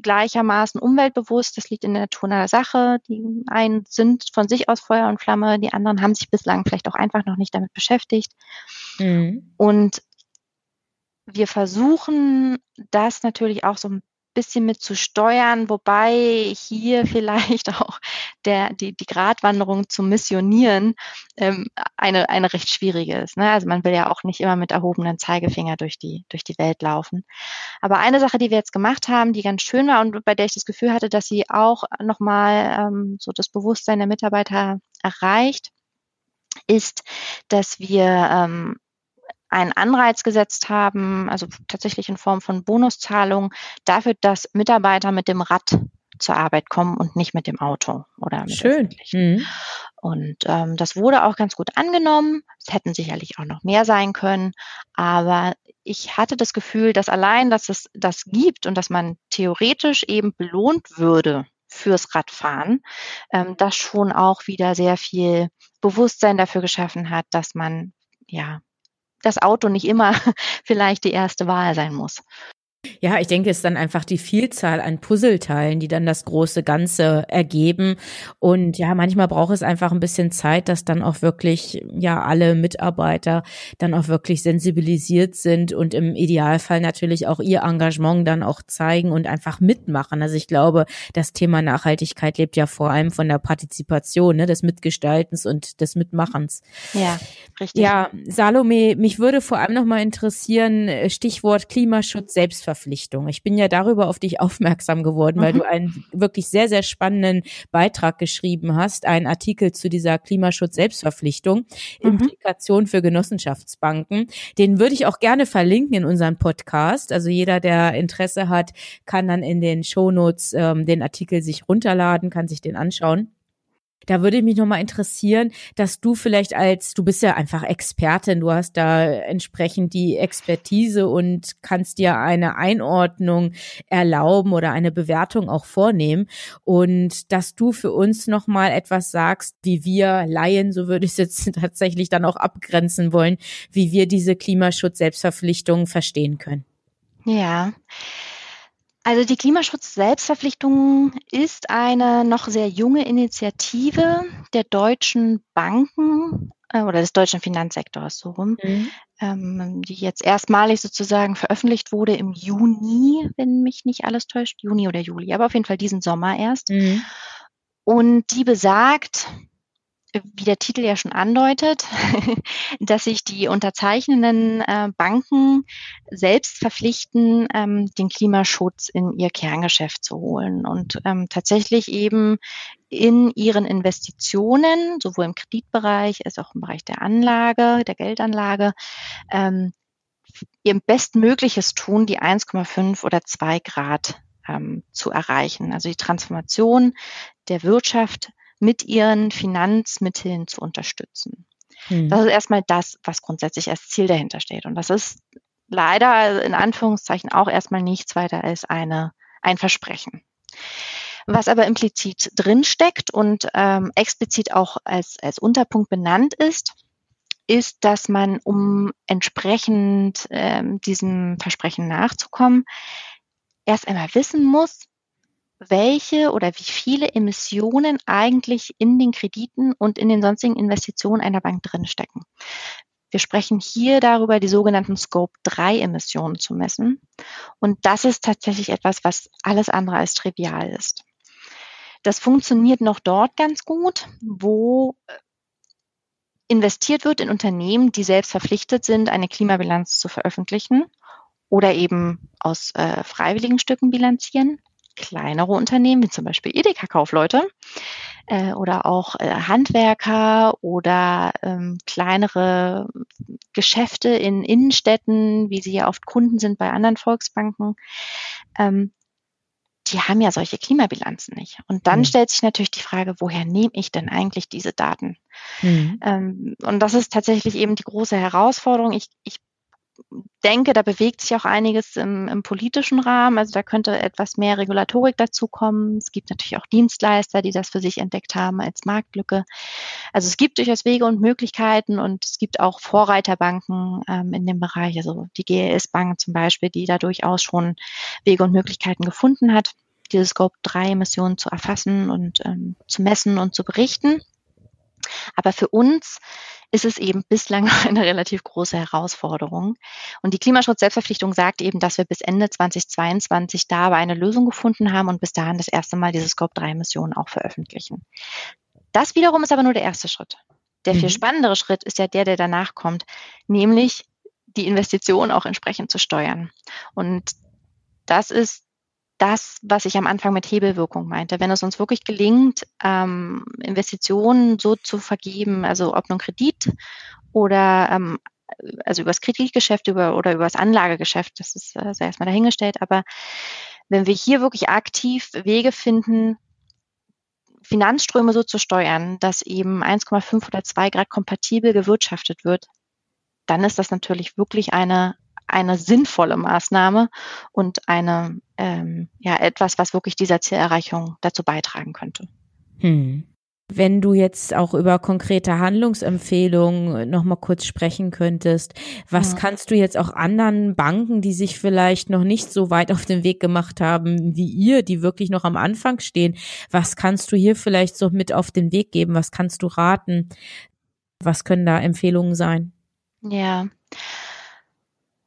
gleichermaßen 0.00 0.80
umweltbewusst. 0.80 1.56
Das 1.56 1.70
liegt 1.70 1.84
in 1.84 1.94
der 1.94 2.02
Natur 2.02 2.28
der 2.28 2.48
Sache. 2.48 2.98
Die 3.08 3.44
einen 3.48 3.84
sind 3.88 4.30
von 4.32 4.48
sich 4.48 4.68
aus 4.68 4.80
Feuer 4.80 5.08
und 5.08 5.20
Flamme, 5.20 5.58
die 5.58 5.72
anderen 5.72 6.00
haben 6.00 6.14
sich 6.14 6.30
bislang 6.30 6.64
vielleicht 6.64 6.88
auch 6.88 6.94
einfach 6.94 7.24
noch 7.24 7.36
nicht 7.36 7.54
damit 7.54 7.72
beschäftigt. 7.72 8.32
Mhm. 8.98 9.52
Und 9.56 10.02
wir 11.26 11.46
versuchen 11.46 12.58
das 12.90 13.22
natürlich 13.22 13.64
auch 13.64 13.76
so 13.76 13.88
ein 13.88 14.02
bisschen 14.34 14.64
mit 14.64 14.80
zu 14.80 14.96
steuern, 14.96 15.68
wobei 15.68 16.52
hier 16.56 17.06
vielleicht 17.06 17.68
auch 17.70 17.98
der, 18.44 18.72
die, 18.72 18.94
die 18.94 19.06
Gratwanderung 19.06 19.88
zum 19.88 20.08
Missionieren 20.08 20.94
ähm, 21.36 21.66
eine, 21.96 22.28
eine 22.28 22.52
recht 22.52 22.68
schwierige 22.68 23.18
ist. 23.18 23.36
Ne? 23.36 23.50
Also 23.50 23.68
man 23.68 23.84
will 23.84 23.92
ja 23.92 24.10
auch 24.10 24.22
nicht 24.24 24.40
immer 24.40 24.56
mit 24.56 24.72
erhobenen 24.72 25.18
Zeigefinger 25.18 25.76
durch 25.76 25.98
die, 25.98 26.24
durch 26.28 26.44
die 26.44 26.58
Welt 26.58 26.82
laufen. 26.82 27.24
Aber 27.80 27.98
eine 27.98 28.20
Sache, 28.20 28.38
die 28.38 28.50
wir 28.50 28.58
jetzt 28.58 28.72
gemacht 28.72 29.08
haben, 29.08 29.32
die 29.32 29.42
ganz 29.42 29.62
schön 29.62 29.88
war 29.88 30.00
und 30.00 30.24
bei 30.24 30.34
der 30.34 30.46
ich 30.46 30.54
das 30.54 30.64
Gefühl 30.64 30.92
hatte, 30.92 31.08
dass 31.08 31.26
sie 31.26 31.48
auch 31.48 31.84
nochmal 32.00 32.78
ähm, 32.78 33.16
so 33.20 33.32
das 33.34 33.48
Bewusstsein 33.48 33.98
der 33.98 34.08
Mitarbeiter 34.08 34.78
erreicht, 35.02 35.70
ist, 36.66 37.02
dass 37.48 37.78
wir 37.78 38.04
ähm, 38.04 38.76
einen 39.52 39.72
Anreiz 39.72 40.22
gesetzt 40.22 40.68
haben, 40.68 41.28
also 41.28 41.46
tatsächlich 41.68 42.08
in 42.08 42.16
Form 42.16 42.40
von 42.40 42.64
Bonuszahlungen, 42.64 43.50
dafür, 43.84 44.14
dass 44.20 44.48
Mitarbeiter 44.52 45.12
mit 45.12 45.28
dem 45.28 45.42
Rad 45.42 45.78
zur 46.18 46.36
Arbeit 46.36 46.68
kommen 46.68 46.96
und 46.96 47.16
nicht 47.16 47.34
mit 47.34 47.46
dem 47.46 47.60
Auto 47.60 48.04
oder 48.16 48.42
mit 48.42 48.52
Schön. 48.52 48.90
Mhm. 49.12 49.44
Und 49.96 50.36
ähm, 50.46 50.76
das 50.76 50.96
wurde 50.96 51.24
auch 51.24 51.36
ganz 51.36 51.54
gut 51.54 51.76
angenommen. 51.76 52.42
Es 52.64 52.72
hätten 52.72 52.94
sicherlich 52.94 53.38
auch 53.38 53.44
noch 53.44 53.62
mehr 53.62 53.84
sein 53.84 54.12
können, 54.12 54.52
aber 54.94 55.54
ich 55.84 56.16
hatte 56.16 56.36
das 56.36 56.52
Gefühl, 56.52 56.92
dass 56.92 57.08
allein, 57.08 57.50
dass 57.50 57.68
es 57.68 57.90
das 57.92 58.24
gibt 58.24 58.66
und 58.66 58.76
dass 58.76 58.88
man 58.88 59.16
theoretisch 59.30 60.04
eben 60.04 60.34
belohnt 60.36 60.96
würde 60.96 61.44
fürs 61.68 62.14
Radfahren, 62.14 62.82
ähm, 63.32 63.56
das 63.56 63.74
schon 63.74 64.12
auch 64.12 64.46
wieder 64.46 64.74
sehr 64.74 64.96
viel 64.96 65.48
Bewusstsein 65.80 66.36
dafür 66.36 66.60
geschaffen 66.60 67.10
hat, 67.10 67.26
dass 67.30 67.54
man 67.54 67.92
ja 68.26 68.60
das 69.22 69.40
Auto 69.40 69.68
nicht 69.68 69.86
immer 69.86 70.14
vielleicht 70.64 71.04
die 71.04 71.12
erste 71.12 71.46
Wahl 71.46 71.74
sein 71.74 71.94
muss. 71.94 72.22
Ja, 73.00 73.20
ich 73.20 73.28
denke, 73.28 73.48
es 73.48 73.58
ist 73.58 73.64
dann 73.64 73.76
einfach 73.76 74.04
die 74.04 74.18
Vielzahl 74.18 74.80
an 74.80 74.98
Puzzleteilen, 74.98 75.78
die 75.78 75.86
dann 75.86 76.04
das 76.04 76.24
große 76.24 76.64
Ganze 76.64 77.24
ergeben. 77.28 77.94
Und 78.40 78.76
ja, 78.76 78.96
manchmal 78.96 79.28
braucht 79.28 79.54
es 79.54 79.62
einfach 79.62 79.92
ein 79.92 80.00
bisschen 80.00 80.32
Zeit, 80.32 80.68
dass 80.68 80.84
dann 80.84 81.00
auch 81.00 81.22
wirklich, 81.22 81.80
ja, 81.96 82.20
alle 82.22 82.56
Mitarbeiter 82.56 83.44
dann 83.78 83.94
auch 83.94 84.08
wirklich 84.08 84.42
sensibilisiert 84.42 85.36
sind 85.36 85.72
und 85.72 85.94
im 85.94 86.16
Idealfall 86.16 86.80
natürlich 86.80 87.28
auch 87.28 87.38
ihr 87.38 87.62
Engagement 87.62 88.26
dann 88.26 88.42
auch 88.42 88.62
zeigen 88.66 89.12
und 89.12 89.28
einfach 89.28 89.60
mitmachen. 89.60 90.20
Also 90.20 90.34
ich 90.34 90.48
glaube, 90.48 90.86
das 91.12 91.32
Thema 91.32 91.62
Nachhaltigkeit 91.62 92.36
lebt 92.38 92.56
ja 92.56 92.66
vor 92.66 92.90
allem 92.90 93.12
von 93.12 93.28
der 93.28 93.38
Partizipation, 93.38 94.34
ne, 94.34 94.46
des 94.46 94.64
Mitgestaltens 94.64 95.46
und 95.46 95.80
des 95.80 95.94
Mitmachens. 95.94 96.62
Ja, 96.94 97.20
richtig. 97.60 97.84
Ja, 97.84 98.10
Salome, 98.26 98.96
mich 98.96 99.20
würde 99.20 99.40
vor 99.40 99.58
allem 99.58 99.74
noch 99.74 99.84
mal 99.84 100.02
interessieren, 100.02 100.90
Stichwort 101.08 101.68
Klimaschutz, 101.68 102.34
Selbstverständlichkeit. 102.34 102.71
Selbstverpflichtung. 102.72 103.28
Ich 103.28 103.42
bin 103.42 103.56
ja 103.56 103.68
darüber 103.68 104.08
auf 104.08 104.18
dich 104.18 104.40
aufmerksam 104.40 105.02
geworden, 105.02 105.38
mhm. 105.38 105.42
weil 105.42 105.52
du 105.52 105.62
einen 105.62 106.04
wirklich 106.12 106.48
sehr, 106.48 106.68
sehr 106.68 106.82
spannenden 106.82 107.42
Beitrag 107.70 108.18
geschrieben 108.18 108.76
hast, 108.76 109.06
einen 109.06 109.26
Artikel 109.26 109.72
zu 109.72 109.88
dieser 109.88 110.18
Klimaschutz-Selbstverpflichtung, 110.18 111.66
mhm. 112.02 112.10
Implikation 112.10 112.86
für 112.86 113.02
Genossenschaftsbanken. 113.02 114.26
Den 114.58 114.78
würde 114.78 114.94
ich 114.94 115.06
auch 115.06 115.18
gerne 115.18 115.46
verlinken 115.46 115.94
in 115.94 116.04
unserem 116.04 116.36
Podcast. 116.36 117.12
Also 117.12 117.28
jeder, 117.28 117.60
der 117.60 117.94
Interesse 117.94 118.48
hat, 118.48 118.72
kann 119.06 119.28
dann 119.28 119.42
in 119.42 119.60
den 119.60 119.84
Shownotes 119.84 120.54
ähm, 120.54 120.86
den 120.86 121.02
Artikel 121.02 121.42
sich 121.42 121.68
runterladen, 121.68 122.30
kann 122.30 122.48
sich 122.48 122.60
den 122.60 122.76
anschauen. 122.76 123.28
Da 124.06 124.22
würde 124.22 124.42
mich 124.42 124.56
nochmal 124.56 124.80
interessieren, 124.80 125.52
dass 125.76 126.00
du 126.00 126.14
vielleicht 126.14 126.54
als, 126.54 126.94
du 126.94 127.04
bist 127.04 127.22
ja 127.22 127.34
einfach 127.34 127.62
Expertin, 127.62 128.40
du 128.40 128.50
hast 128.50 128.76
da 128.76 129.04
entsprechend 129.04 129.94
die 129.94 130.16
Expertise 130.16 131.08
und 131.08 131.62
kannst 131.62 131.98
dir 131.98 132.18
eine 132.18 132.56
Einordnung 132.56 133.52
erlauben 133.88 134.52
oder 134.52 134.72
eine 134.72 134.92
Bewertung 134.92 135.48
auch 135.48 135.64
vornehmen 135.64 136.28
und 136.64 137.32
dass 137.32 137.54
du 137.54 137.72
für 137.72 137.92
uns 137.92 138.26
nochmal 138.26 138.72
etwas 138.72 139.10
sagst, 139.10 139.56
wie 139.62 139.84
wir 139.84 140.26
Laien, 140.26 140.72
so 140.72 140.88
würde 140.88 141.06
ich 141.06 141.12
es 141.12 141.16
jetzt 141.18 141.52
tatsächlich 141.60 142.08
dann 142.08 142.24
auch 142.24 142.36
abgrenzen 142.36 143.12
wollen, 143.12 143.38
wie 143.70 143.92
wir 143.92 144.06
diese 144.06 144.36
Klimaschutz-Selbstverpflichtungen 144.36 145.86
verstehen 145.86 146.38
können. 146.38 146.64
Ja. 147.24 147.72
Also 149.04 149.24
die 149.24 149.36
Klimaschutz-Selbstverpflichtung 149.36 151.12
ist 151.30 151.70
eine 151.70 152.24
noch 152.24 152.46
sehr 152.46 152.68
junge 152.68 153.04
Initiative 153.04 154.24
der 154.52 154.62
deutschen 154.64 155.42
Banken 155.54 156.52
äh, 156.68 156.82
oder 156.82 157.00
des 157.00 157.12
deutschen 157.12 157.40
Finanzsektors 157.40 158.18
so 158.18 158.30
rum, 158.30 158.56
mhm. 158.62 158.88
ähm, 159.20 159.82
die 159.82 159.94
jetzt 159.94 160.24
erstmalig 160.24 160.80
sozusagen 160.80 161.34
veröffentlicht 161.34 161.90
wurde 161.90 162.14
im 162.14 162.32
Juni, 162.32 163.28
wenn 163.36 163.62
mich 163.62 163.84
nicht 163.84 164.04
alles 164.04 164.28
täuscht, 164.28 164.62
Juni 164.62 164.86
oder 164.86 165.00
Juli, 165.00 165.32
aber 165.32 165.46
auf 165.46 165.54
jeden 165.54 165.66
Fall 165.66 165.78
diesen 165.78 166.00
Sommer 166.00 166.38
erst. 166.38 166.70
Mhm. 166.70 167.02
Und 167.84 168.30
die 168.30 168.44
besagt, 168.44 169.26
wie 170.12 170.44
der 170.44 170.58
Titel 170.58 170.82
ja 170.82 170.96
schon 170.96 171.12
andeutet, 171.12 171.86
dass 172.80 173.04
sich 173.04 173.24
die 173.24 173.48
unterzeichnenden 173.48 174.60
äh, 174.60 174.90
Banken 174.96 175.64
selbst 176.10 176.58
verpflichten, 176.58 177.48
ähm, 177.54 177.90
den 177.98 178.08
Klimaschutz 178.08 178.88
in 178.88 179.12
ihr 179.12 179.30
Kerngeschäft 179.30 180.04
zu 180.04 180.16
holen 180.16 180.66
und 180.66 180.98
ähm, 181.04 181.28
tatsächlich 181.28 181.88
eben 181.88 182.38
in 182.88 183.30
ihren 183.34 183.64
Investitionen, 183.64 184.98
sowohl 185.02 185.24
im 185.24 185.34
Kreditbereich 185.34 186.26
als 186.26 186.38
auch 186.38 186.54
im 186.54 186.60
Bereich 186.60 186.84
der 186.84 187.00
Anlage, 187.00 187.82
der 187.84 187.94
Geldanlage, 187.94 188.74
ähm, 189.30 189.72
ihr 190.62 190.78
Bestmögliches 190.78 191.74
tun, 191.74 192.06
die 192.06 192.20
1,5 192.20 193.04
oder 193.04 193.22
2 193.22 193.60
Grad 193.60 194.20
ähm, 194.46 194.82
zu 194.92 195.10
erreichen. 195.10 195.72
Also 195.72 195.88
die 195.88 195.96
Transformation 195.96 196.94
der 197.48 197.62
Wirtschaft 197.62 198.32
mit 198.62 198.84
ihren 198.84 199.32
Finanzmitteln 199.32 200.46
zu 200.46 200.60
unterstützen. 200.60 201.46
Hm. 201.88 202.08
Das 202.08 202.20
ist 202.20 202.30
erstmal 202.30 202.62
das, 202.64 202.96
was 203.02 203.20
grundsätzlich 203.20 203.68
als 203.68 203.88
Ziel 203.88 204.06
dahinter 204.06 204.38
steht. 204.38 204.66
Und 204.66 204.76
das 204.76 204.88
ist 204.88 205.18
leider 205.66 206.44
in 206.44 206.54
Anführungszeichen 206.54 207.32
auch 207.32 207.48
erstmal 207.48 207.82
nichts 207.82 208.14
weiter 208.14 208.44
als 208.44 208.64
eine, 208.64 209.12
ein 209.42 209.58
Versprechen. 209.58 210.22
Was 211.26 211.48
aber 211.48 211.66
implizit 211.66 212.30
drinsteckt 212.36 213.12
und 213.12 213.48
ähm, 213.52 213.90
explizit 213.96 214.52
auch 214.52 214.76
als, 214.84 215.18
als 215.20 215.40
Unterpunkt 215.40 215.90
benannt 215.90 216.34
ist, 216.34 216.74
ist, 217.48 217.78
dass 217.80 218.08
man, 218.08 218.38
um 218.44 218.92
entsprechend 219.08 220.28
ähm, 220.30 220.80
diesem 220.80 221.36
Versprechen 221.40 221.88
nachzukommen, 221.88 222.64
erst 223.64 223.88
einmal 223.88 224.08
wissen 224.14 224.44
muss, 224.44 224.86
welche 225.68 226.32
oder 226.32 226.48
wie 226.56 226.64
viele 226.64 227.08
Emissionen 227.08 227.98
eigentlich 228.06 228.74
in 228.78 228.98
den 228.98 229.12
Krediten 229.12 229.72
und 229.72 229.98
in 229.98 230.08
den 230.08 230.22
sonstigen 230.22 230.56
Investitionen 230.56 231.20
einer 231.20 231.40
Bank 231.40 231.62
drinstecken. 231.62 232.22
Wir 233.10 233.20
sprechen 233.20 233.60
hier 233.60 234.00
darüber, 234.00 234.40
die 234.40 234.48
sogenannten 234.48 234.96
Scope 234.96 235.34
3 235.42 235.80
Emissionen 235.80 236.38
zu 236.38 236.54
messen. 236.54 237.00
Und 237.60 237.78
das 237.82 238.06
ist 238.06 238.24
tatsächlich 238.24 238.70
etwas, 238.70 239.04
was 239.04 239.28
alles 239.42 239.68
andere 239.68 239.96
als 239.96 240.14
trivial 240.14 240.70
ist. 240.70 241.04
Das 242.02 242.18
funktioniert 242.18 242.80
noch 242.80 243.00
dort 243.00 243.36
ganz 243.36 243.64
gut, 243.64 244.08
wo 244.22 244.96
äh, 245.06 245.14
investiert 246.48 247.04
wird 247.04 247.20
in 247.20 247.30
Unternehmen, 247.30 247.92
die 247.92 248.02
selbst 248.02 248.30
verpflichtet 248.30 248.84
sind, 248.84 249.08
eine 249.08 249.28
Klimabilanz 249.28 249.98
zu 249.98 250.08
veröffentlichen 250.08 250.86
oder 251.48 251.74
eben 251.74 252.30
aus 252.40 252.72
äh, 252.74 253.04
freiwilligen 253.04 253.58
Stücken 253.58 253.90
bilanzieren 253.90 254.58
kleinere 254.96 255.52
Unternehmen, 255.52 256.02
wie 256.02 256.08
zum 256.08 256.24
Beispiel 256.24 256.56
Edeka-Kaufleute 256.56 257.42
äh, 258.26 258.52
oder 258.52 258.86
auch 258.86 259.16
äh, 259.18 259.28
Handwerker 259.28 260.54
oder 260.62 261.32
ähm, 261.42 261.78
kleinere 261.86 262.88
Geschäfte 263.52 264.08
in 264.10 264.42
Innenstädten, 264.42 265.50
wie 265.50 265.60
sie 265.60 265.72
ja 265.72 265.88
oft 265.88 266.06
Kunden 266.06 266.38
sind 266.38 266.58
bei 266.58 266.70
anderen 266.70 266.96
Volksbanken, 266.96 267.76
ähm, 268.58 268.92
die 269.88 270.00
haben 270.00 270.20
ja 270.20 270.30
solche 270.30 270.58
Klimabilanzen 270.58 271.34
nicht. 271.36 271.58
Und 271.66 271.86
dann 271.86 272.00
mhm. 272.00 272.04
stellt 272.04 272.30
sich 272.30 272.42
natürlich 272.42 272.70
die 272.70 272.80
Frage, 272.80 273.14
woher 273.18 273.44
nehme 273.44 273.72
ich 273.72 273.90
denn 273.90 274.08
eigentlich 274.08 274.48
diese 274.48 274.72
Daten? 274.72 275.16
Mhm. 275.60 275.98
Ähm, 276.02 276.56
und 276.62 276.80
das 276.80 276.94
ist 276.94 277.12
tatsächlich 277.12 277.56
eben 277.56 277.74
die 277.74 277.82
große 277.82 278.16
Herausforderung. 278.16 278.92
Ich, 278.92 279.08
ich 279.24 279.40
denke, 280.44 280.72
da 280.72 280.82
bewegt 280.82 281.20
sich 281.20 281.34
auch 281.36 281.44
einiges 281.44 281.96
im, 281.96 282.28
im, 282.28 282.42
politischen 282.42 282.98
Rahmen. 282.98 283.38
Also 283.38 283.52
da 283.52 283.62
könnte 283.62 283.98
etwas 283.98 284.36
mehr 284.36 284.58
Regulatorik 284.58 285.16
dazu 285.16 285.46
kommen. 285.46 285.98
Es 285.98 286.10
gibt 286.10 286.30
natürlich 286.30 286.56
auch 286.56 286.66
Dienstleister, 286.66 287.42
die 287.42 287.52
das 287.52 287.68
für 287.68 287.80
sich 287.80 287.98
entdeckt 287.98 288.34
haben 288.34 288.60
als 288.60 288.84
Marktlücke. 288.84 289.44
Also 290.12 290.28
es 290.28 290.36
gibt 290.36 290.58
durchaus 290.58 290.84
Wege 290.84 291.04
und 291.04 291.20
Möglichkeiten 291.20 291.98
und 291.98 292.24
es 292.24 292.38
gibt 292.38 292.60
auch 292.60 292.80
Vorreiterbanken 292.80 294.02
ähm, 294.08 294.32
in 294.32 294.46
dem 294.46 294.60
Bereich, 294.60 294.96
also 294.96 295.26
die 295.36 295.44
GLS 295.44 295.88
Bank 295.88 296.20
zum 296.20 296.32
Beispiel, 296.32 296.70
die 296.70 296.86
da 296.86 296.98
durchaus 296.98 297.42
schon 297.42 297.76
Wege 298.24 298.44
und 298.44 298.52
Möglichkeiten 298.52 299.04
gefunden 299.04 299.54
hat, 299.54 299.72
diese 300.10 300.26
Scope 300.26 300.56
3 300.62 300.90
Emissionen 300.90 301.38
zu 301.38 301.50
erfassen 301.50 302.10
und 302.10 302.40
ähm, 302.44 302.76
zu 302.88 303.02
messen 303.02 303.38
und 303.38 303.54
zu 303.54 303.64
berichten. 303.64 304.20
Aber 305.36 305.52
für 305.52 305.68
uns 305.68 306.18
ist 306.70 306.84
es 306.84 306.98
eben 306.98 307.22
bislang 307.28 307.64
noch 307.64 307.84
eine 307.86 308.02
relativ 308.02 308.42
große 308.42 308.76
Herausforderung. 308.76 309.76
Und 310.22 310.34
die 310.34 310.38
Klimaschutz-Selbstverpflichtung 310.38 311.34
sagt 311.34 311.60
eben, 311.60 311.78
dass 311.78 311.98
wir 311.98 312.04
bis 312.04 312.20
Ende 312.20 312.50
2022 312.50 313.68
da 313.68 313.86
aber 313.86 313.96
eine 313.96 314.14
Lösung 314.14 314.46
gefunden 314.46 314.92
haben 314.92 315.08
und 315.08 315.20
bis 315.20 315.32
dahin 315.32 315.58
das 315.58 315.68
erste 315.68 315.96
Mal 315.96 316.12
diese 316.12 316.28
Scope-3-Emissionen 316.28 317.12
auch 317.12 317.28
veröffentlichen. 317.28 318.04
Das 318.92 319.14
wiederum 319.14 319.42
ist 319.42 319.52
aber 319.52 319.62
nur 319.62 319.74
der 319.74 319.82
erste 319.82 320.08
Schritt. 320.08 320.36
Der 320.84 320.94
viel 320.94 321.04
mhm. 321.04 321.10
spannendere 321.10 321.56
Schritt 321.56 321.84
ist 321.84 321.98
ja 321.98 322.08
der, 322.08 322.24
der 322.24 322.36
danach 322.36 322.74
kommt, 322.74 323.04
nämlich 323.46 324.04
die 324.46 324.66
Investition 324.66 325.30
auch 325.30 325.46
entsprechend 325.46 325.90
zu 325.90 325.98
steuern. 325.98 326.50
Und 326.94 327.32
das 328.06 328.30
ist 328.30 328.64
das, 329.22 329.58
was 329.62 329.84
ich 329.84 329.96
am 329.96 330.08
Anfang 330.08 330.32
mit 330.32 330.50
Hebelwirkung 330.50 331.06
meinte. 331.06 331.38
Wenn 331.38 331.52
es 331.52 331.62
uns 331.62 331.78
wirklich 331.78 332.02
gelingt, 332.02 332.66
ähm, 332.82 333.44
Investitionen 333.62 334.58
so 334.58 334.74
zu 334.74 334.98
vergeben, 334.98 335.64
also 335.64 335.94
ob 335.94 336.08
nun 336.10 336.18
Kredit 336.18 336.72
oder 337.32 337.88
ähm, 337.92 338.18
also 338.84 339.02
übers 339.02 339.20
Kreditgeschäft 339.20 339.86
über, 339.86 340.16
oder 340.16 340.32
übers 340.32 340.56
Anlagegeschäft, 340.56 341.38
das 341.38 341.54
ist 341.54 341.76
äh, 341.76 341.92
erstmal 342.00 342.26
dahingestellt, 342.26 342.82
aber 342.82 343.04
wenn 343.88 344.06
wir 344.06 344.14
hier 344.14 344.40
wirklich 344.40 344.68
aktiv 344.68 345.30
Wege 345.44 345.70
finden, 345.70 346.36
Finanzströme 347.62 348.32
so 348.32 348.42
zu 348.42 348.58
steuern, 348.58 349.20
dass 349.20 349.42
eben 349.42 349.84
1,5 349.84 350.48
oder 350.48 350.64
2 350.64 350.90
Grad 350.90 351.10
kompatibel 351.10 351.72
gewirtschaftet 351.72 352.44
wird, 352.44 352.66
dann 353.46 353.62
ist 353.62 353.78
das 353.78 353.92
natürlich 353.92 354.36
wirklich 354.36 354.72
eine, 354.72 355.14
eine 355.52 355.76
sinnvolle 355.76 356.36
Maßnahme 356.36 357.08
und 357.52 357.88
eine, 357.88 358.38
ähm, 358.56 359.08
ja, 359.18 359.36
etwas, 359.36 359.78
was 359.78 359.92
wirklich 359.92 360.16
dieser 360.16 360.40
Zielerreichung 360.40 361.16
dazu 361.20 361.44
beitragen 361.44 361.92
könnte. 361.92 362.26
Hm. 362.80 363.24
Wenn 363.74 364.00
du 364.02 364.12
jetzt 364.12 364.54
auch 364.54 364.74
über 364.74 364.98
konkrete 364.98 365.58
Handlungsempfehlungen 365.58 367.08
noch 367.08 367.24
mal 367.24 367.36
kurz 367.36 367.64
sprechen 367.64 368.10
könntest, 368.10 368.74
was 369.08 369.32
ja. 369.32 369.38
kannst 369.38 369.70
du 369.70 369.74
jetzt 369.74 369.96
auch 369.96 370.10
anderen 370.10 370.74
Banken, 370.74 371.22
die 371.22 371.32
sich 371.32 371.58
vielleicht 371.58 372.10
noch 372.10 372.24
nicht 372.24 372.52
so 372.52 372.68
weit 372.70 372.92
auf 372.92 373.06
den 373.06 373.24
Weg 373.24 373.40
gemacht 373.40 373.80
haben 373.80 374.36
wie 374.36 374.48
ihr, 374.48 374.82
die 374.82 375.00
wirklich 375.00 375.30
noch 375.30 375.44
am 375.44 375.56
Anfang 375.56 376.00
stehen, 376.00 376.36
was 376.70 376.96
kannst 376.96 377.32
du 377.32 377.36
hier 377.36 377.56
vielleicht 377.56 377.96
so 377.96 378.10
mit 378.10 378.32
auf 378.32 378.50
den 378.50 378.72
Weg 378.72 378.92
geben? 378.92 379.14
Was 379.14 379.30
kannst 379.30 379.62
du 379.62 379.68
raten? 379.68 380.28
Was 381.22 381.44
können 381.44 381.64
da 381.64 381.78
Empfehlungen 381.78 382.34
sein? 382.34 382.72
Ja. 383.22 383.66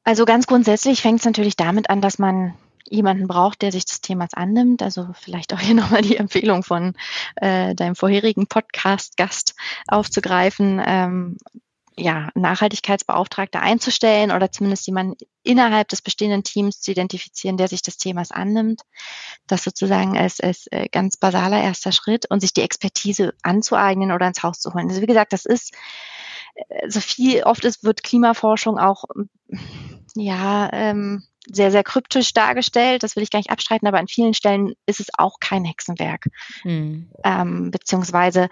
Also 0.05 0.25
ganz 0.25 0.45
grundsätzlich 0.45 1.01
fängt 1.01 1.19
es 1.19 1.25
natürlich 1.25 1.57
damit 1.57 1.89
an, 1.89 1.99
dass 1.99 2.19
man 2.19 2.53
jemanden 2.87 3.27
braucht, 3.27 3.63
der 3.63 3.71
sich 3.71 3.85
des 3.85 4.01
Themas 4.01 4.33
annimmt. 4.33 4.83
Also 4.83 5.07
vielleicht 5.19 5.51
auch 5.53 5.59
hier 5.59 5.73
nochmal 5.75 6.03
die 6.03 6.17
Empfehlung 6.17 6.63
von 6.63 6.93
äh, 7.37 7.73
deinem 7.75 7.95
vorherigen 7.95 8.47
Podcast-Gast 8.47 9.55
aufzugreifen. 9.87 10.81
Ähm, 10.85 11.37
ja, 11.97 12.29
Nachhaltigkeitsbeauftragte 12.35 13.61
einzustellen 13.61 14.31
oder 14.31 14.51
zumindest 14.51 14.85
jemanden 14.85 15.15
innerhalb 15.43 15.87
des 15.87 16.01
bestehenden 16.01 16.43
Teams 16.43 16.81
zu 16.81 16.91
identifizieren, 16.91 17.55
der 17.55 17.69
sich 17.69 17.81
des 17.81 17.97
Themas 17.97 18.31
annimmt. 18.31 18.81
Das 19.47 19.63
sozusagen 19.63 20.17
als, 20.17 20.41
als 20.41 20.67
äh, 20.71 20.89
ganz 20.89 21.15
basaler 21.15 21.63
erster 21.63 21.93
Schritt 21.93 22.29
und 22.29 22.41
sich 22.41 22.53
die 22.53 22.63
Expertise 22.63 23.33
anzueignen 23.43 24.11
oder 24.11 24.27
ins 24.27 24.43
Haus 24.43 24.59
zu 24.59 24.73
holen. 24.73 24.89
Also 24.89 25.01
wie 25.01 25.07
gesagt, 25.07 25.31
das 25.31 25.45
ist 25.45 25.73
äh, 26.55 26.89
so 26.89 26.99
viel, 26.99 27.43
oft 27.43 27.65
ist, 27.65 27.83
wird 27.83 28.03
Klimaforschung 28.03 28.77
auch, 28.77 29.05
ja, 30.15 30.69
ähm, 30.73 31.23
sehr, 31.47 31.71
sehr 31.71 31.83
kryptisch 31.83 32.33
dargestellt. 32.33 33.03
Das 33.03 33.15
will 33.15 33.23
ich 33.23 33.29
gar 33.29 33.39
nicht 33.39 33.51
abstreiten, 33.51 33.87
aber 33.87 33.99
an 33.99 34.07
vielen 34.07 34.33
Stellen 34.33 34.73
ist 34.85 34.99
es 34.99 35.07
auch 35.17 35.39
kein 35.39 35.63
Hexenwerk. 35.63 36.25
Mhm. 36.63 37.11
Ähm, 37.23 37.71
beziehungsweise 37.71 38.49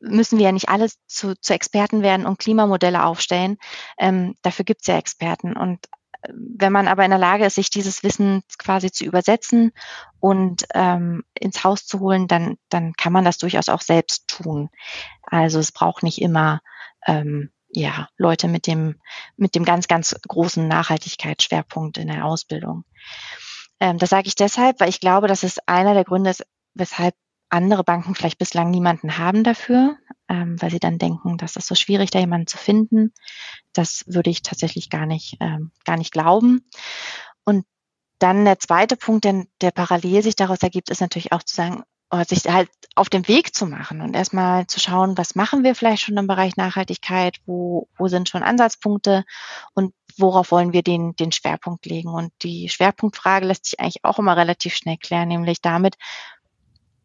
müssen 0.00 0.38
wir 0.38 0.46
ja 0.46 0.52
nicht 0.52 0.68
alles 0.68 0.98
zu, 1.06 1.34
zu 1.40 1.54
Experten 1.54 2.02
werden 2.02 2.26
und 2.26 2.38
Klimamodelle 2.38 3.04
aufstellen. 3.04 3.58
Ähm, 3.98 4.36
dafür 4.42 4.64
gibt 4.64 4.82
es 4.82 4.86
ja 4.86 4.96
Experten. 4.96 5.56
Und 5.56 5.86
wenn 6.26 6.72
man 6.72 6.88
aber 6.88 7.04
in 7.04 7.10
der 7.10 7.18
Lage 7.18 7.46
ist, 7.46 7.54
sich 7.54 7.70
dieses 7.70 8.02
Wissen 8.02 8.42
quasi 8.58 8.90
zu 8.90 9.04
übersetzen 9.04 9.72
und 10.20 10.66
ähm, 10.74 11.24
ins 11.34 11.62
Haus 11.64 11.86
zu 11.86 12.00
holen, 12.00 12.26
dann, 12.26 12.58
dann 12.68 12.94
kann 12.94 13.12
man 13.12 13.24
das 13.24 13.38
durchaus 13.38 13.68
auch 13.68 13.82
selbst 13.82 14.28
tun. 14.28 14.68
Also 15.22 15.60
es 15.60 15.72
braucht 15.72 16.02
nicht 16.02 16.20
immer 16.20 16.60
ähm, 17.06 17.50
ja, 17.70 18.08
Leute 18.16 18.48
mit 18.48 18.66
dem, 18.66 19.00
mit 19.36 19.54
dem 19.54 19.64
ganz, 19.64 19.88
ganz 19.88 20.16
großen 20.26 20.66
Nachhaltigkeitsschwerpunkt 20.66 21.98
in 21.98 22.08
der 22.08 22.24
Ausbildung. 22.24 22.84
Ähm, 23.78 23.98
das 23.98 24.10
sage 24.10 24.26
ich 24.26 24.34
deshalb, 24.34 24.80
weil 24.80 24.88
ich 24.88 25.00
glaube, 25.00 25.28
dass 25.28 25.42
es 25.42 25.58
einer 25.66 25.94
der 25.94 26.04
Gründe 26.04 26.30
ist, 26.30 26.44
weshalb 26.74 27.14
andere 27.50 27.84
Banken 27.84 28.14
vielleicht 28.14 28.38
bislang 28.38 28.70
niemanden 28.70 29.18
haben 29.18 29.44
dafür, 29.44 29.96
ähm, 30.28 30.60
weil 30.60 30.70
sie 30.70 30.80
dann 30.80 30.98
denken, 30.98 31.38
das 31.38 31.54
so 31.54 31.74
schwierig, 31.74 32.10
da 32.10 32.18
jemanden 32.18 32.46
zu 32.46 32.58
finden. 32.58 33.12
Das 33.72 34.04
würde 34.06 34.30
ich 34.30 34.42
tatsächlich 34.42 34.90
gar 34.90 35.06
nicht, 35.06 35.36
ähm, 35.40 35.72
gar 35.84 35.96
nicht 35.96 36.12
glauben. 36.12 36.68
Und 37.44 37.64
dann 38.18 38.44
der 38.44 38.58
zweite 38.58 38.96
Punkt, 38.96 39.24
der, 39.24 39.44
der 39.60 39.70
parallel 39.70 40.22
sich 40.22 40.36
daraus 40.36 40.58
ergibt, 40.62 40.90
ist 40.90 41.00
natürlich 41.00 41.32
auch 41.32 41.42
zu 41.42 41.54
sagen, 41.54 41.84
sich 42.26 42.44
halt 42.46 42.70
auf 42.94 43.10
den 43.10 43.28
Weg 43.28 43.54
zu 43.54 43.66
machen 43.66 44.00
und 44.00 44.14
erstmal 44.14 44.66
zu 44.66 44.80
schauen, 44.80 45.18
was 45.18 45.34
machen 45.34 45.62
wir 45.62 45.74
vielleicht 45.74 46.02
schon 46.02 46.16
im 46.16 46.26
Bereich 46.26 46.56
Nachhaltigkeit, 46.56 47.36
wo, 47.44 47.88
wo 47.98 48.08
sind 48.08 48.30
schon 48.30 48.42
Ansatzpunkte 48.42 49.24
und 49.74 49.92
worauf 50.16 50.50
wollen 50.50 50.72
wir 50.72 50.82
den, 50.82 51.14
den 51.16 51.32
Schwerpunkt 51.32 51.84
legen. 51.84 52.08
Und 52.08 52.32
die 52.42 52.70
Schwerpunktfrage 52.70 53.46
lässt 53.46 53.66
sich 53.66 53.78
eigentlich 53.78 54.04
auch 54.04 54.18
immer 54.18 54.36
relativ 54.36 54.74
schnell 54.74 54.96
klären, 54.96 55.28
nämlich 55.28 55.60
damit, 55.60 55.96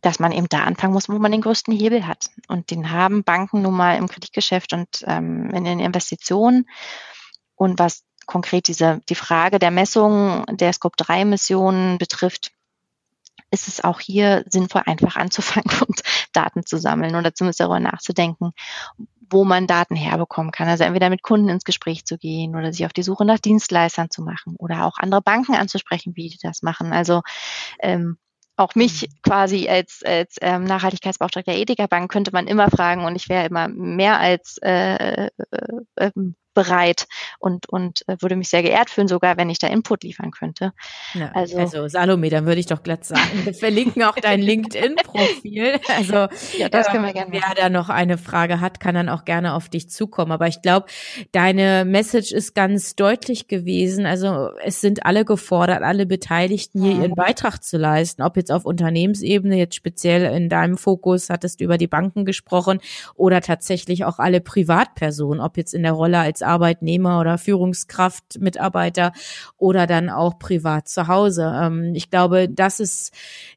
dass 0.03 0.19
man 0.19 0.31
eben 0.31 0.49
da 0.49 0.63
anfangen 0.63 0.93
muss, 0.93 1.09
wo 1.09 1.17
man 1.17 1.31
den 1.31 1.41
größten 1.41 1.73
Hebel 1.73 2.05
hat. 2.05 2.29
Und 2.47 2.69
den 2.71 2.91
haben 2.91 3.23
Banken 3.23 3.61
nun 3.61 3.73
mal 3.73 3.97
im 3.97 4.07
Kreditgeschäft 4.07 4.73
und 4.73 5.03
ähm, 5.07 5.49
in 5.51 5.63
den 5.63 5.79
Investitionen. 5.79 6.69
Und 7.55 7.79
was 7.79 8.03
konkret 8.25 8.67
diese, 8.67 9.01
die 9.09 9.15
Frage 9.15 9.59
der 9.59 9.71
Messung 9.71 10.45
der 10.47 10.73
Scope-3-Emissionen 10.73 11.97
betrifft, 11.97 12.51
ist 13.49 13.67
es 13.67 13.83
auch 13.83 13.99
hier 13.99 14.43
sinnvoll, 14.49 14.81
einfach 14.85 15.15
anzufangen 15.15 15.71
und 15.87 16.01
Daten 16.33 16.65
zu 16.65 16.77
sammeln 16.77 17.15
oder 17.15 17.33
zumindest 17.33 17.61
darüber 17.61 17.79
nachzudenken, 17.79 18.51
wo 19.29 19.45
man 19.45 19.67
Daten 19.67 19.95
herbekommen 19.95 20.51
kann. 20.51 20.67
Also 20.67 20.83
entweder 20.83 21.09
mit 21.09 21.23
Kunden 21.23 21.47
ins 21.47 21.63
Gespräch 21.63 22.03
zu 22.03 22.17
gehen 22.17 22.55
oder 22.55 22.73
sich 22.73 22.85
auf 22.85 22.93
die 22.93 23.03
Suche 23.03 23.23
nach 23.23 23.39
Dienstleistern 23.39 24.09
zu 24.09 24.21
machen 24.21 24.55
oder 24.57 24.85
auch 24.85 24.97
andere 24.97 25.21
Banken 25.21 25.55
anzusprechen, 25.55 26.13
wie 26.17 26.27
die 26.27 26.39
das 26.41 26.61
machen. 26.61 26.91
Also 26.91 27.21
ähm, 27.79 28.17
auch 28.55 28.75
mich 28.75 29.03
mhm. 29.03 29.07
quasi 29.23 29.67
als, 29.67 30.01
als 30.05 30.37
ähm, 30.41 30.63
Nachhaltigkeitsbeauftragter 30.65 31.51
der 31.51 31.61
Ethiker 31.61 31.87
Bank 31.87 32.11
könnte 32.11 32.31
man 32.31 32.47
immer 32.47 32.69
fragen 32.69 33.05
und 33.05 33.15
ich 33.15 33.29
wäre 33.29 33.47
immer 33.47 33.67
mehr 33.67 34.19
als 34.19 34.57
äh, 34.63 35.25
äh, 35.25 35.29
äh, 35.95 36.11
bereit 36.53 37.07
und, 37.39 37.67
und 37.69 38.07
äh, 38.07 38.17
würde 38.19 38.35
mich 38.35 38.49
sehr 38.49 38.63
geehrt 38.63 38.89
fühlen, 38.89 39.07
sogar 39.07 39.37
wenn 39.37 39.49
ich 39.49 39.59
da 39.59 39.67
Input 39.67 40.03
liefern 40.03 40.31
könnte. 40.31 40.73
Ja, 41.13 41.31
also, 41.33 41.57
also 41.57 41.87
Salome, 41.87 42.29
dann 42.29 42.45
würde 42.45 42.59
ich 42.59 42.67
doch 42.67 42.83
glatt 42.83 43.05
sagen, 43.05 43.45
wir 43.45 43.53
verlinken 43.53 44.03
auch 44.03 44.15
dein 44.15 44.41
LinkedIn-Profil. 44.41 45.79
Also 45.95 46.27
ja, 46.57 46.69
das 46.69 46.87
können 46.87 47.03
wir 47.03 47.09
ähm, 47.09 47.31
gerne. 47.31 47.31
Wer 47.31 47.55
da 47.55 47.69
noch 47.69 47.89
eine 47.89 48.17
Frage 48.17 48.59
hat, 48.61 48.79
kann 48.79 48.95
dann 48.95 49.09
auch 49.09 49.25
gerne 49.25 49.53
auf 49.53 49.69
dich 49.69 49.89
zukommen. 49.89 50.31
Aber 50.31 50.47
ich 50.47 50.61
glaube, 50.61 50.87
deine 51.31 51.85
Message 51.85 52.31
ist 52.31 52.55
ganz 52.55 52.95
deutlich 52.95 53.47
gewesen. 53.47 54.05
Also 54.05 54.49
es 54.63 54.81
sind 54.81 55.05
alle 55.05 55.25
gefordert, 55.25 55.83
alle 55.83 56.05
Beteiligten 56.05 56.81
hier 56.81 56.93
ihren 56.93 57.15
Beitrag 57.15 57.63
zu 57.63 57.77
leisten, 57.77 58.21
ob 58.21 58.37
jetzt 58.37 58.51
auf 58.51 58.65
Unternehmensebene, 58.65 59.57
jetzt 59.57 59.75
speziell 59.75 60.23
in 60.35 60.49
deinem 60.49 60.77
Fokus 60.77 61.29
hattest 61.29 61.59
du 61.59 61.65
über 61.65 61.77
die 61.77 61.87
Banken 61.87 62.25
gesprochen 62.25 62.79
oder 63.15 63.41
tatsächlich 63.41 64.05
auch 64.05 64.19
alle 64.19 64.41
Privatpersonen, 64.41 65.41
ob 65.41 65.57
jetzt 65.57 65.73
in 65.73 65.83
der 65.83 65.93
Rolle 65.93 66.19
als 66.19 66.41
Arbeitnehmer 66.43 67.19
oder 67.19 67.37
Führungskraft, 67.37 68.39
Mitarbeiter 68.39 69.11
oder 69.57 69.87
dann 69.87 70.09
auch 70.09 70.37
privat 70.39 70.87
zu 70.87 71.07
Hause. 71.07 71.51
Ähm, 71.55 71.93
ich 71.95 72.09
glaube, 72.09 72.49
das 72.49 72.79
ist 72.79 73.13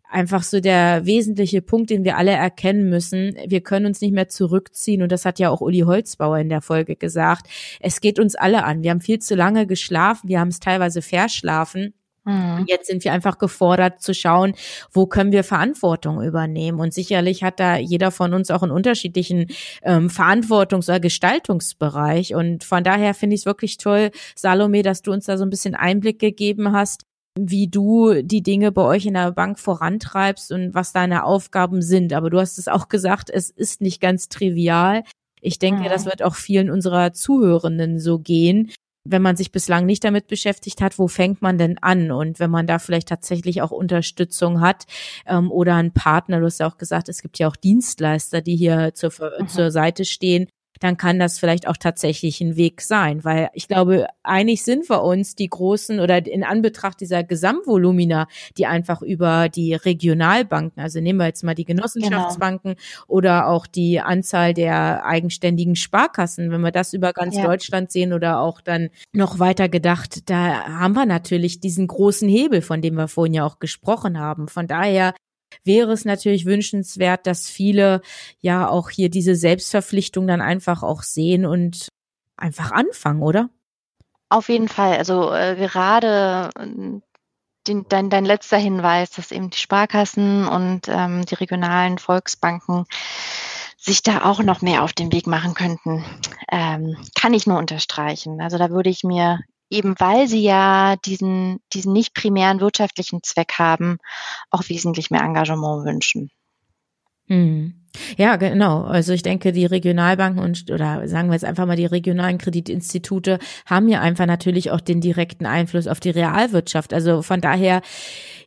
einfach 0.09 0.43
so 0.43 0.61
der 0.61 1.05
wesentliche 1.05 1.63
Punkt, 1.63 1.91
den 1.91 2.05
wir 2.05 2.17
alle 2.17 2.33
erkennen 2.33 2.89
müssen. 2.89 3.37
Wir 3.47 3.61
können 3.61 3.87
uns 3.87 4.01
nicht 4.01 4.13
mehr 4.13 4.29
zurückziehen 4.29 5.03
und 5.03 5.13
das 5.13 5.25
hat 5.25 5.39
ja 5.39 5.51
auch 5.51 5.61
Uli 5.61 5.81
Holzbauer 5.81 6.39
in 6.39 6.49
der 6.49 6.63
Folge 6.63 6.97
gesagt. 6.97 7.49
Es 7.81 8.01
geht 8.01 8.19
uns 8.19 8.35
alle 8.35 8.65
an. 8.65 8.83
Wir 8.83 8.91
haben 8.91 9.01
viel 9.01 9.19
zu 9.19 9.35
lange 9.35 9.67
geschlafen, 9.67 10.29
wir 10.29 10.41
haben 10.41 10.49
es 10.49 10.61
teilweise 10.61 11.03
verschlafen. 11.03 11.93
Mhm. 12.27 12.65
Jetzt 12.67 12.89
sind 12.89 13.05
wir 13.05 13.13
einfach 13.13 13.39
gefordert 13.39 14.03
zu 14.03 14.13
schauen, 14.13 14.55
wo 14.93 15.07
können 15.07 15.33
wir 15.33 15.45
Verantwortung 15.45 16.23
übernehmen. 16.23 16.81
Und 16.81 16.93
sicherlich 16.93 17.45
hat 17.45 17.61
da 17.61 17.77
jeder 17.77 18.11
von 18.11 18.35
uns 18.35 18.51
auch 18.51 18.63
einen 18.63 18.73
unterschiedlichen 18.73 19.47
ähm, 19.83 20.09
Verantwortungs- 20.09 20.89
oder 20.89 21.01
Gestaltungsbereich. 21.01 22.35
Und 22.35 22.65
von 22.65 22.83
daher 22.83 23.15
finde 23.15 23.35
ich 23.35 23.43
es 23.43 23.47
wirklich 23.47 23.79
toll, 23.79 24.11
Salome, 24.35 24.83
dass 24.83 25.03
du 25.03 25.13
uns 25.13 25.27
da 25.27 25.39
so 25.39 25.45
ein 25.45 25.51
bisschen 25.51 25.75
Einblick 25.75 26.19
gegeben 26.19 26.73
hast 26.73 27.03
wie 27.39 27.69
du 27.69 28.23
die 28.23 28.43
Dinge 28.43 28.73
bei 28.73 28.81
euch 28.81 29.05
in 29.05 29.13
der 29.13 29.31
Bank 29.31 29.59
vorantreibst 29.59 30.53
und 30.53 30.75
was 30.75 30.95
deine 30.95 31.25
Aufgaben 31.25 31.83
sind. 31.83 32.15
Aber 32.15 32.31
du 32.31 32.41
hast 32.41 32.57
es 32.57 32.67
auch 32.67 32.89
gesagt, 32.89 33.29
es 33.29 33.51
ist 33.51 33.83
nicht 33.83 34.01
ganz 34.01 34.31
trivial. 34.31 35.03
Ich 35.43 35.59
denke, 35.59 35.83
mhm. 35.83 35.89
das 35.91 36.07
wird 36.07 36.23
auch 36.23 36.35
vielen 36.35 36.71
unserer 36.71 37.13
Zuhörenden 37.13 37.99
so 37.99 38.19
gehen 38.19 38.73
wenn 39.09 39.23
man 39.23 39.37
sich 39.37 39.53
bislang 39.53 39.87
nicht 39.87 40.05
damit 40.05 40.27
beschäftigt 40.27 40.81
hat, 40.81 40.99
wo 40.99 41.09
fängt 41.09 41.43
man 41.43 41.59
denn 41.59 41.79
an? 41.79 42.11
Und 42.11 42.41
wenn 42.41 42.51
man 42.51 42.67
da 42.67 42.79
vielleicht 42.79 43.09
tatsächlich 43.09 43.63
auch 43.63 43.71
Unterstützung 43.71 44.61
hat 44.61 44.87
ähm, 45.27 45.51
oder 45.51 45.75
einen 45.77 45.93
Partner, 45.93 46.41
du 46.41 46.47
hast 46.47 46.61
ja 46.61 46.69
auch 46.69 46.79
gesagt, 46.79 47.09
es 47.09 47.23
gibt 47.23 47.39
ja 47.39 47.49
auch 47.49 47.57
Dienstleister, 47.57 48.41
die 48.41 48.57
hier 48.57 48.93
zur, 48.95 49.11
mhm. 49.11 49.49
zur 49.49 49.71
Seite 49.71 50.05
stehen, 50.05 50.49
dann 50.81 50.97
kann 50.97 51.19
das 51.19 51.39
vielleicht 51.39 51.69
auch 51.69 51.77
tatsächlich 51.77 52.41
ein 52.41 52.57
Weg 52.57 52.81
sein, 52.81 53.25
weil 53.25 53.51
ich 53.55 53.69
glaube, 53.69 54.07
einig 54.23 54.63
sind 54.63 54.89
wir 54.89 55.03
uns, 55.03 55.35
die 55.35 55.49
großen 55.49 56.01
oder 56.01 56.27
in 56.27 56.45
Anbetracht 56.45 57.01
dieser 57.01 57.25
Gesamtvolumina, 57.25 58.27
die 58.57 58.67
einfach 58.67 59.03
über 59.03 59.49
die 59.49 59.75
Regionalbanken, 59.75 60.83
also 60.83 61.01
nehmen 61.01 61.19
wir 61.19 61.27
jetzt 61.27 61.45
mal 61.45 61.55
die 61.55 61.65
Genossenschaftsbanken 61.65 62.75
genau. 62.75 63.05
oder 63.07 63.49
auch 63.49 63.67
die 63.67 64.01
Anzahl 64.01 64.55
der 64.55 65.05
eigenständigen 65.05 65.77
Sparkassen, 65.77 66.51
wenn 66.51 66.61
wir 66.61 66.73
das 66.73 66.93
über 66.93 67.13
ganz 67.13 67.37
ja. 67.37 67.45
Deutschland 67.45 67.91
sehen 67.91 68.13
oder 68.13 68.41
auch 68.41 68.61
dann 68.61 68.91
noch 69.13 69.39
weiter 69.39 69.69
gedacht, 69.69 70.29
da 70.31 70.67
haben 70.67 70.95
wir 70.95 71.07
natürlich 71.07 71.61
diesen 71.61 71.87
großen 71.87 72.29
Hebel, 72.29 72.63
von 72.63 72.83
dem 72.83 72.95
wir 72.95 73.09
vorhin 73.09 73.35
ja 73.35 73.45
auch 73.45 73.59
gesprochen 73.59 74.19
haben. 74.19 74.49
Von 74.49 74.67
daher 74.67 75.15
wäre 75.65 75.93
es 75.93 76.05
natürlich 76.05 76.45
wünschenswert, 76.45 77.27
dass 77.27 77.49
viele 77.49 78.03
ja 78.41 78.69
auch 78.69 78.91
hier 78.91 79.11
diese 79.11 79.35
Selbstverpflichtung 79.35 80.27
dann 80.27 80.41
einfach 80.41 80.83
auch 80.83 81.03
sehen 81.03 81.47
und 81.47 81.89
einfach 82.37 82.73
anfangen, 82.73 83.23
oder? 83.23 83.51
Auf 84.29 84.49
jeden 84.49 84.69
Fall. 84.69 84.97
Also 84.97 85.33
äh, 85.33 85.55
gerade 85.57 86.51
den, 87.67 87.87
dein, 87.89 88.11
dein 88.11 88.25
letzter 88.25 88.59
Hinweis, 88.59 89.11
dass 89.11 89.33
eben 89.33 89.51
die 89.51 89.59
Sparkassen 89.59 90.47
und 90.47 90.89
ähm, 90.89 91.25
die 91.27 91.35
regionalen 91.35 91.99
Volksbanken 91.99 92.85
sich 93.77 94.03
da 94.03 94.25
auch 94.25 94.43
noch 94.43 94.63
mehr 94.63 94.83
auf 94.83 94.93
den 94.93 95.13
Weg 95.13 95.27
machen 95.27 95.55
könnten, 95.55 96.05
ähm, 96.51 96.97
kann 97.15 97.35
ich 97.35 97.47
nur 97.47 97.59
unterstreichen. 97.59 98.41
Also 98.41 98.59
da 98.59 98.71
würde 98.71 98.91
ich 98.91 99.05
mir 99.05 99.41
eben 99.71 99.95
weil 99.99 100.29
sie 100.29 100.43
ja 100.43 100.97
diesen, 101.05 101.59
diesen 101.73 101.93
nicht 101.93 102.15
primären 102.15 102.61
wirtschaftlichen 102.61 103.23
Zweck 103.23 103.55
haben, 103.59 103.99
auch 104.51 104.69
wesentlich 104.69 105.11
mehr 105.11 105.23
Engagement 105.23 105.85
wünschen. 105.85 106.31
Hm. 107.29 107.75
Ja, 108.17 108.37
genau. 108.37 108.83
Also 108.83 109.13
ich 109.13 109.23
denke, 109.23 109.53
die 109.53 109.67
Regionalbanken 109.67 110.43
und 110.43 110.71
oder 110.71 111.09
sagen 111.09 111.29
wir 111.29 111.35
jetzt 111.35 111.45
einfach 111.45 111.67
mal 111.67 111.77
die 111.77 111.87
regionalen 111.87 112.39
Kreditinstitute 112.39 113.39
haben 113.65 113.89
ja 113.89 114.01
einfach 114.01 114.27
natürlich 114.27 114.71
auch 114.71 114.81
den 114.81 115.01
direkten 115.01 115.47
Einfluss 115.47 115.87
auf 115.87 115.99
die 115.99 116.11
Realwirtschaft. 116.11 116.93
Also 116.93 117.23
von 117.23 117.41
daher 117.41 117.81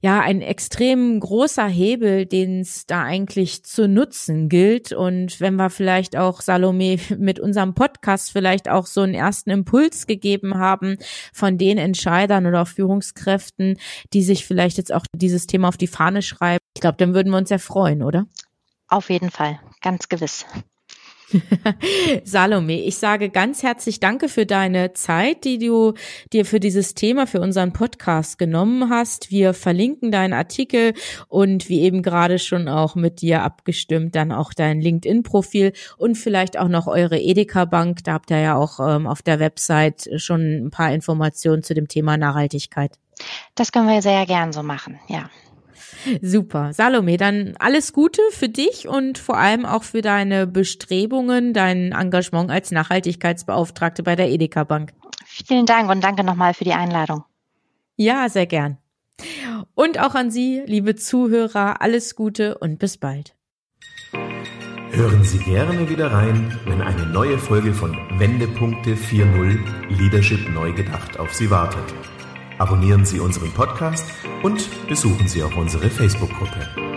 ja 0.01 0.21
ein 0.21 0.41
extrem 0.41 1.19
großer 1.19 1.67
Hebel, 1.67 2.25
den 2.25 2.62
es 2.62 2.85
da 2.85 3.03
eigentlich 3.03 3.63
zu 3.63 3.88
nutzen 3.88 4.47
gilt. 4.49 4.93
Und 4.93 5.39
wenn 5.41 5.55
wir 5.55 5.69
vielleicht 5.69 6.15
auch 6.15 6.41
Salome 6.41 6.97
mit 7.17 7.39
unserem 7.39 7.73
Podcast 7.73 8.31
vielleicht 8.31 8.69
auch 8.69 8.85
so 8.85 9.01
einen 9.01 9.13
ersten 9.13 9.49
Impuls 9.49 10.07
gegeben 10.07 10.57
haben 10.57 10.97
von 11.33 11.57
den 11.57 11.77
Entscheidern 11.77 12.45
oder 12.45 12.65
Führungskräften, 12.65 13.77
die 14.13 14.23
sich 14.23 14.45
vielleicht 14.45 14.77
jetzt 14.77 14.93
auch 14.93 15.05
dieses 15.13 15.47
Thema 15.47 15.67
auf 15.67 15.77
die 15.77 15.88
Fahne 15.88 16.21
schreiben, 16.21 16.59
ich 16.75 16.81
glaube, 16.81 16.97
dann 16.97 17.13
würden 17.13 17.31
wir 17.31 17.38
uns 17.38 17.49
ja 17.49 17.57
freuen, 17.57 18.03
oder? 18.03 18.25
Auf 18.88 19.09
jeden 19.09 19.29
Fall, 19.29 19.59
ganz 19.81 20.09
gewiss. 20.09 20.45
Salome, 22.23 22.81
ich 22.81 22.97
sage 22.97 23.29
ganz 23.29 23.63
herzlich 23.63 23.99
Danke 23.99 24.29
für 24.29 24.45
deine 24.45 24.93
Zeit, 24.93 25.43
die 25.43 25.57
du 25.57 25.93
dir 26.33 26.45
für 26.45 26.59
dieses 26.59 26.95
Thema, 26.95 27.27
für 27.27 27.41
unseren 27.41 27.73
Podcast 27.73 28.37
genommen 28.37 28.89
hast. 28.89 29.29
Wir 29.29 29.53
verlinken 29.53 30.11
deinen 30.11 30.33
Artikel 30.33 30.93
und 31.27 31.69
wie 31.69 31.81
eben 31.81 32.01
gerade 32.01 32.39
schon 32.39 32.67
auch 32.67 32.95
mit 32.95 33.21
dir 33.21 33.43
abgestimmt, 33.43 34.15
dann 34.15 34.31
auch 34.31 34.53
dein 34.53 34.81
LinkedIn-Profil 34.81 35.73
und 35.97 36.15
vielleicht 36.15 36.57
auch 36.57 36.67
noch 36.69 36.87
eure 36.87 37.19
Edeka 37.19 37.65
Bank. 37.65 38.03
Da 38.03 38.13
habt 38.13 38.31
ihr 38.31 38.39
ja 38.39 38.55
auch 38.55 38.79
ähm, 38.79 39.07
auf 39.07 39.21
der 39.21 39.39
Website 39.39 40.09
schon 40.17 40.65
ein 40.65 40.71
paar 40.71 40.93
Informationen 40.93 41.63
zu 41.63 41.73
dem 41.73 41.87
Thema 41.87 42.17
Nachhaltigkeit. 42.17 42.97
Das 43.55 43.71
können 43.71 43.87
wir 43.87 44.01
sehr 44.01 44.25
gern 44.25 44.53
so 44.53 44.63
machen, 44.63 44.99
ja. 45.07 45.29
Super. 46.21 46.73
Salome, 46.73 47.17
dann 47.17 47.55
alles 47.59 47.93
Gute 47.93 48.21
für 48.31 48.49
dich 48.49 48.87
und 48.87 49.17
vor 49.17 49.37
allem 49.37 49.65
auch 49.65 49.83
für 49.83 50.01
deine 50.01 50.47
Bestrebungen, 50.47 51.53
dein 51.53 51.91
Engagement 51.91 52.51
als 52.51 52.71
Nachhaltigkeitsbeauftragte 52.71 54.03
bei 54.03 54.15
der 54.15 54.29
Edeka 54.29 54.63
Bank. 54.63 54.93
Vielen 55.25 55.65
Dank 55.65 55.89
und 55.89 56.03
danke 56.03 56.23
nochmal 56.23 56.53
für 56.53 56.63
die 56.63 56.73
Einladung. 56.73 57.23
Ja, 57.95 58.29
sehr 58.29 58.45
gern. 58.45 58.77
Und 59.75 59.99
auch 59.99 60.15
an 60.15 60.31
Sie, 60.31 60.61
liebe 60.65 60.95
Zuhörer, 60.95 61.81
alles 61.81 62.15
Gute 62.15 62.57
und 62.57 62.79
bis 62.79 62.97
bald. 62.97 63.35
Hören 64.91 65.23
Sie 65.23 65.37
gerne 65.39 65.89
wieder 65.89 66.11
rein, 66.11 66.57
wenn 66.65 66.81
eine 66.81 67.05
neue 67.05 67.37
Folge 67.37 67.73
von 67.73 67.95
Wendepunkte 68.17 68.95
4.0 68.95 69.59
Leadership 69.97 70.49
neu 70.49 70.73
gedacht 70.73 71.19
auf 71.19 71.33
Sie 71.33 71.49
wartet. 71.49 71.93
Abonnieren 72.60 73.06
Sie 73.06 73.19
unseren 73.19 73.52
Podcast 73.54 74.06
und 74.43 74.88
besuchen 74.88 75.28
Sie 75.30 75.41
auch 75.43 75.56
unsere 75.56 75.89
Facebook-Gruppe. 75.89 76.88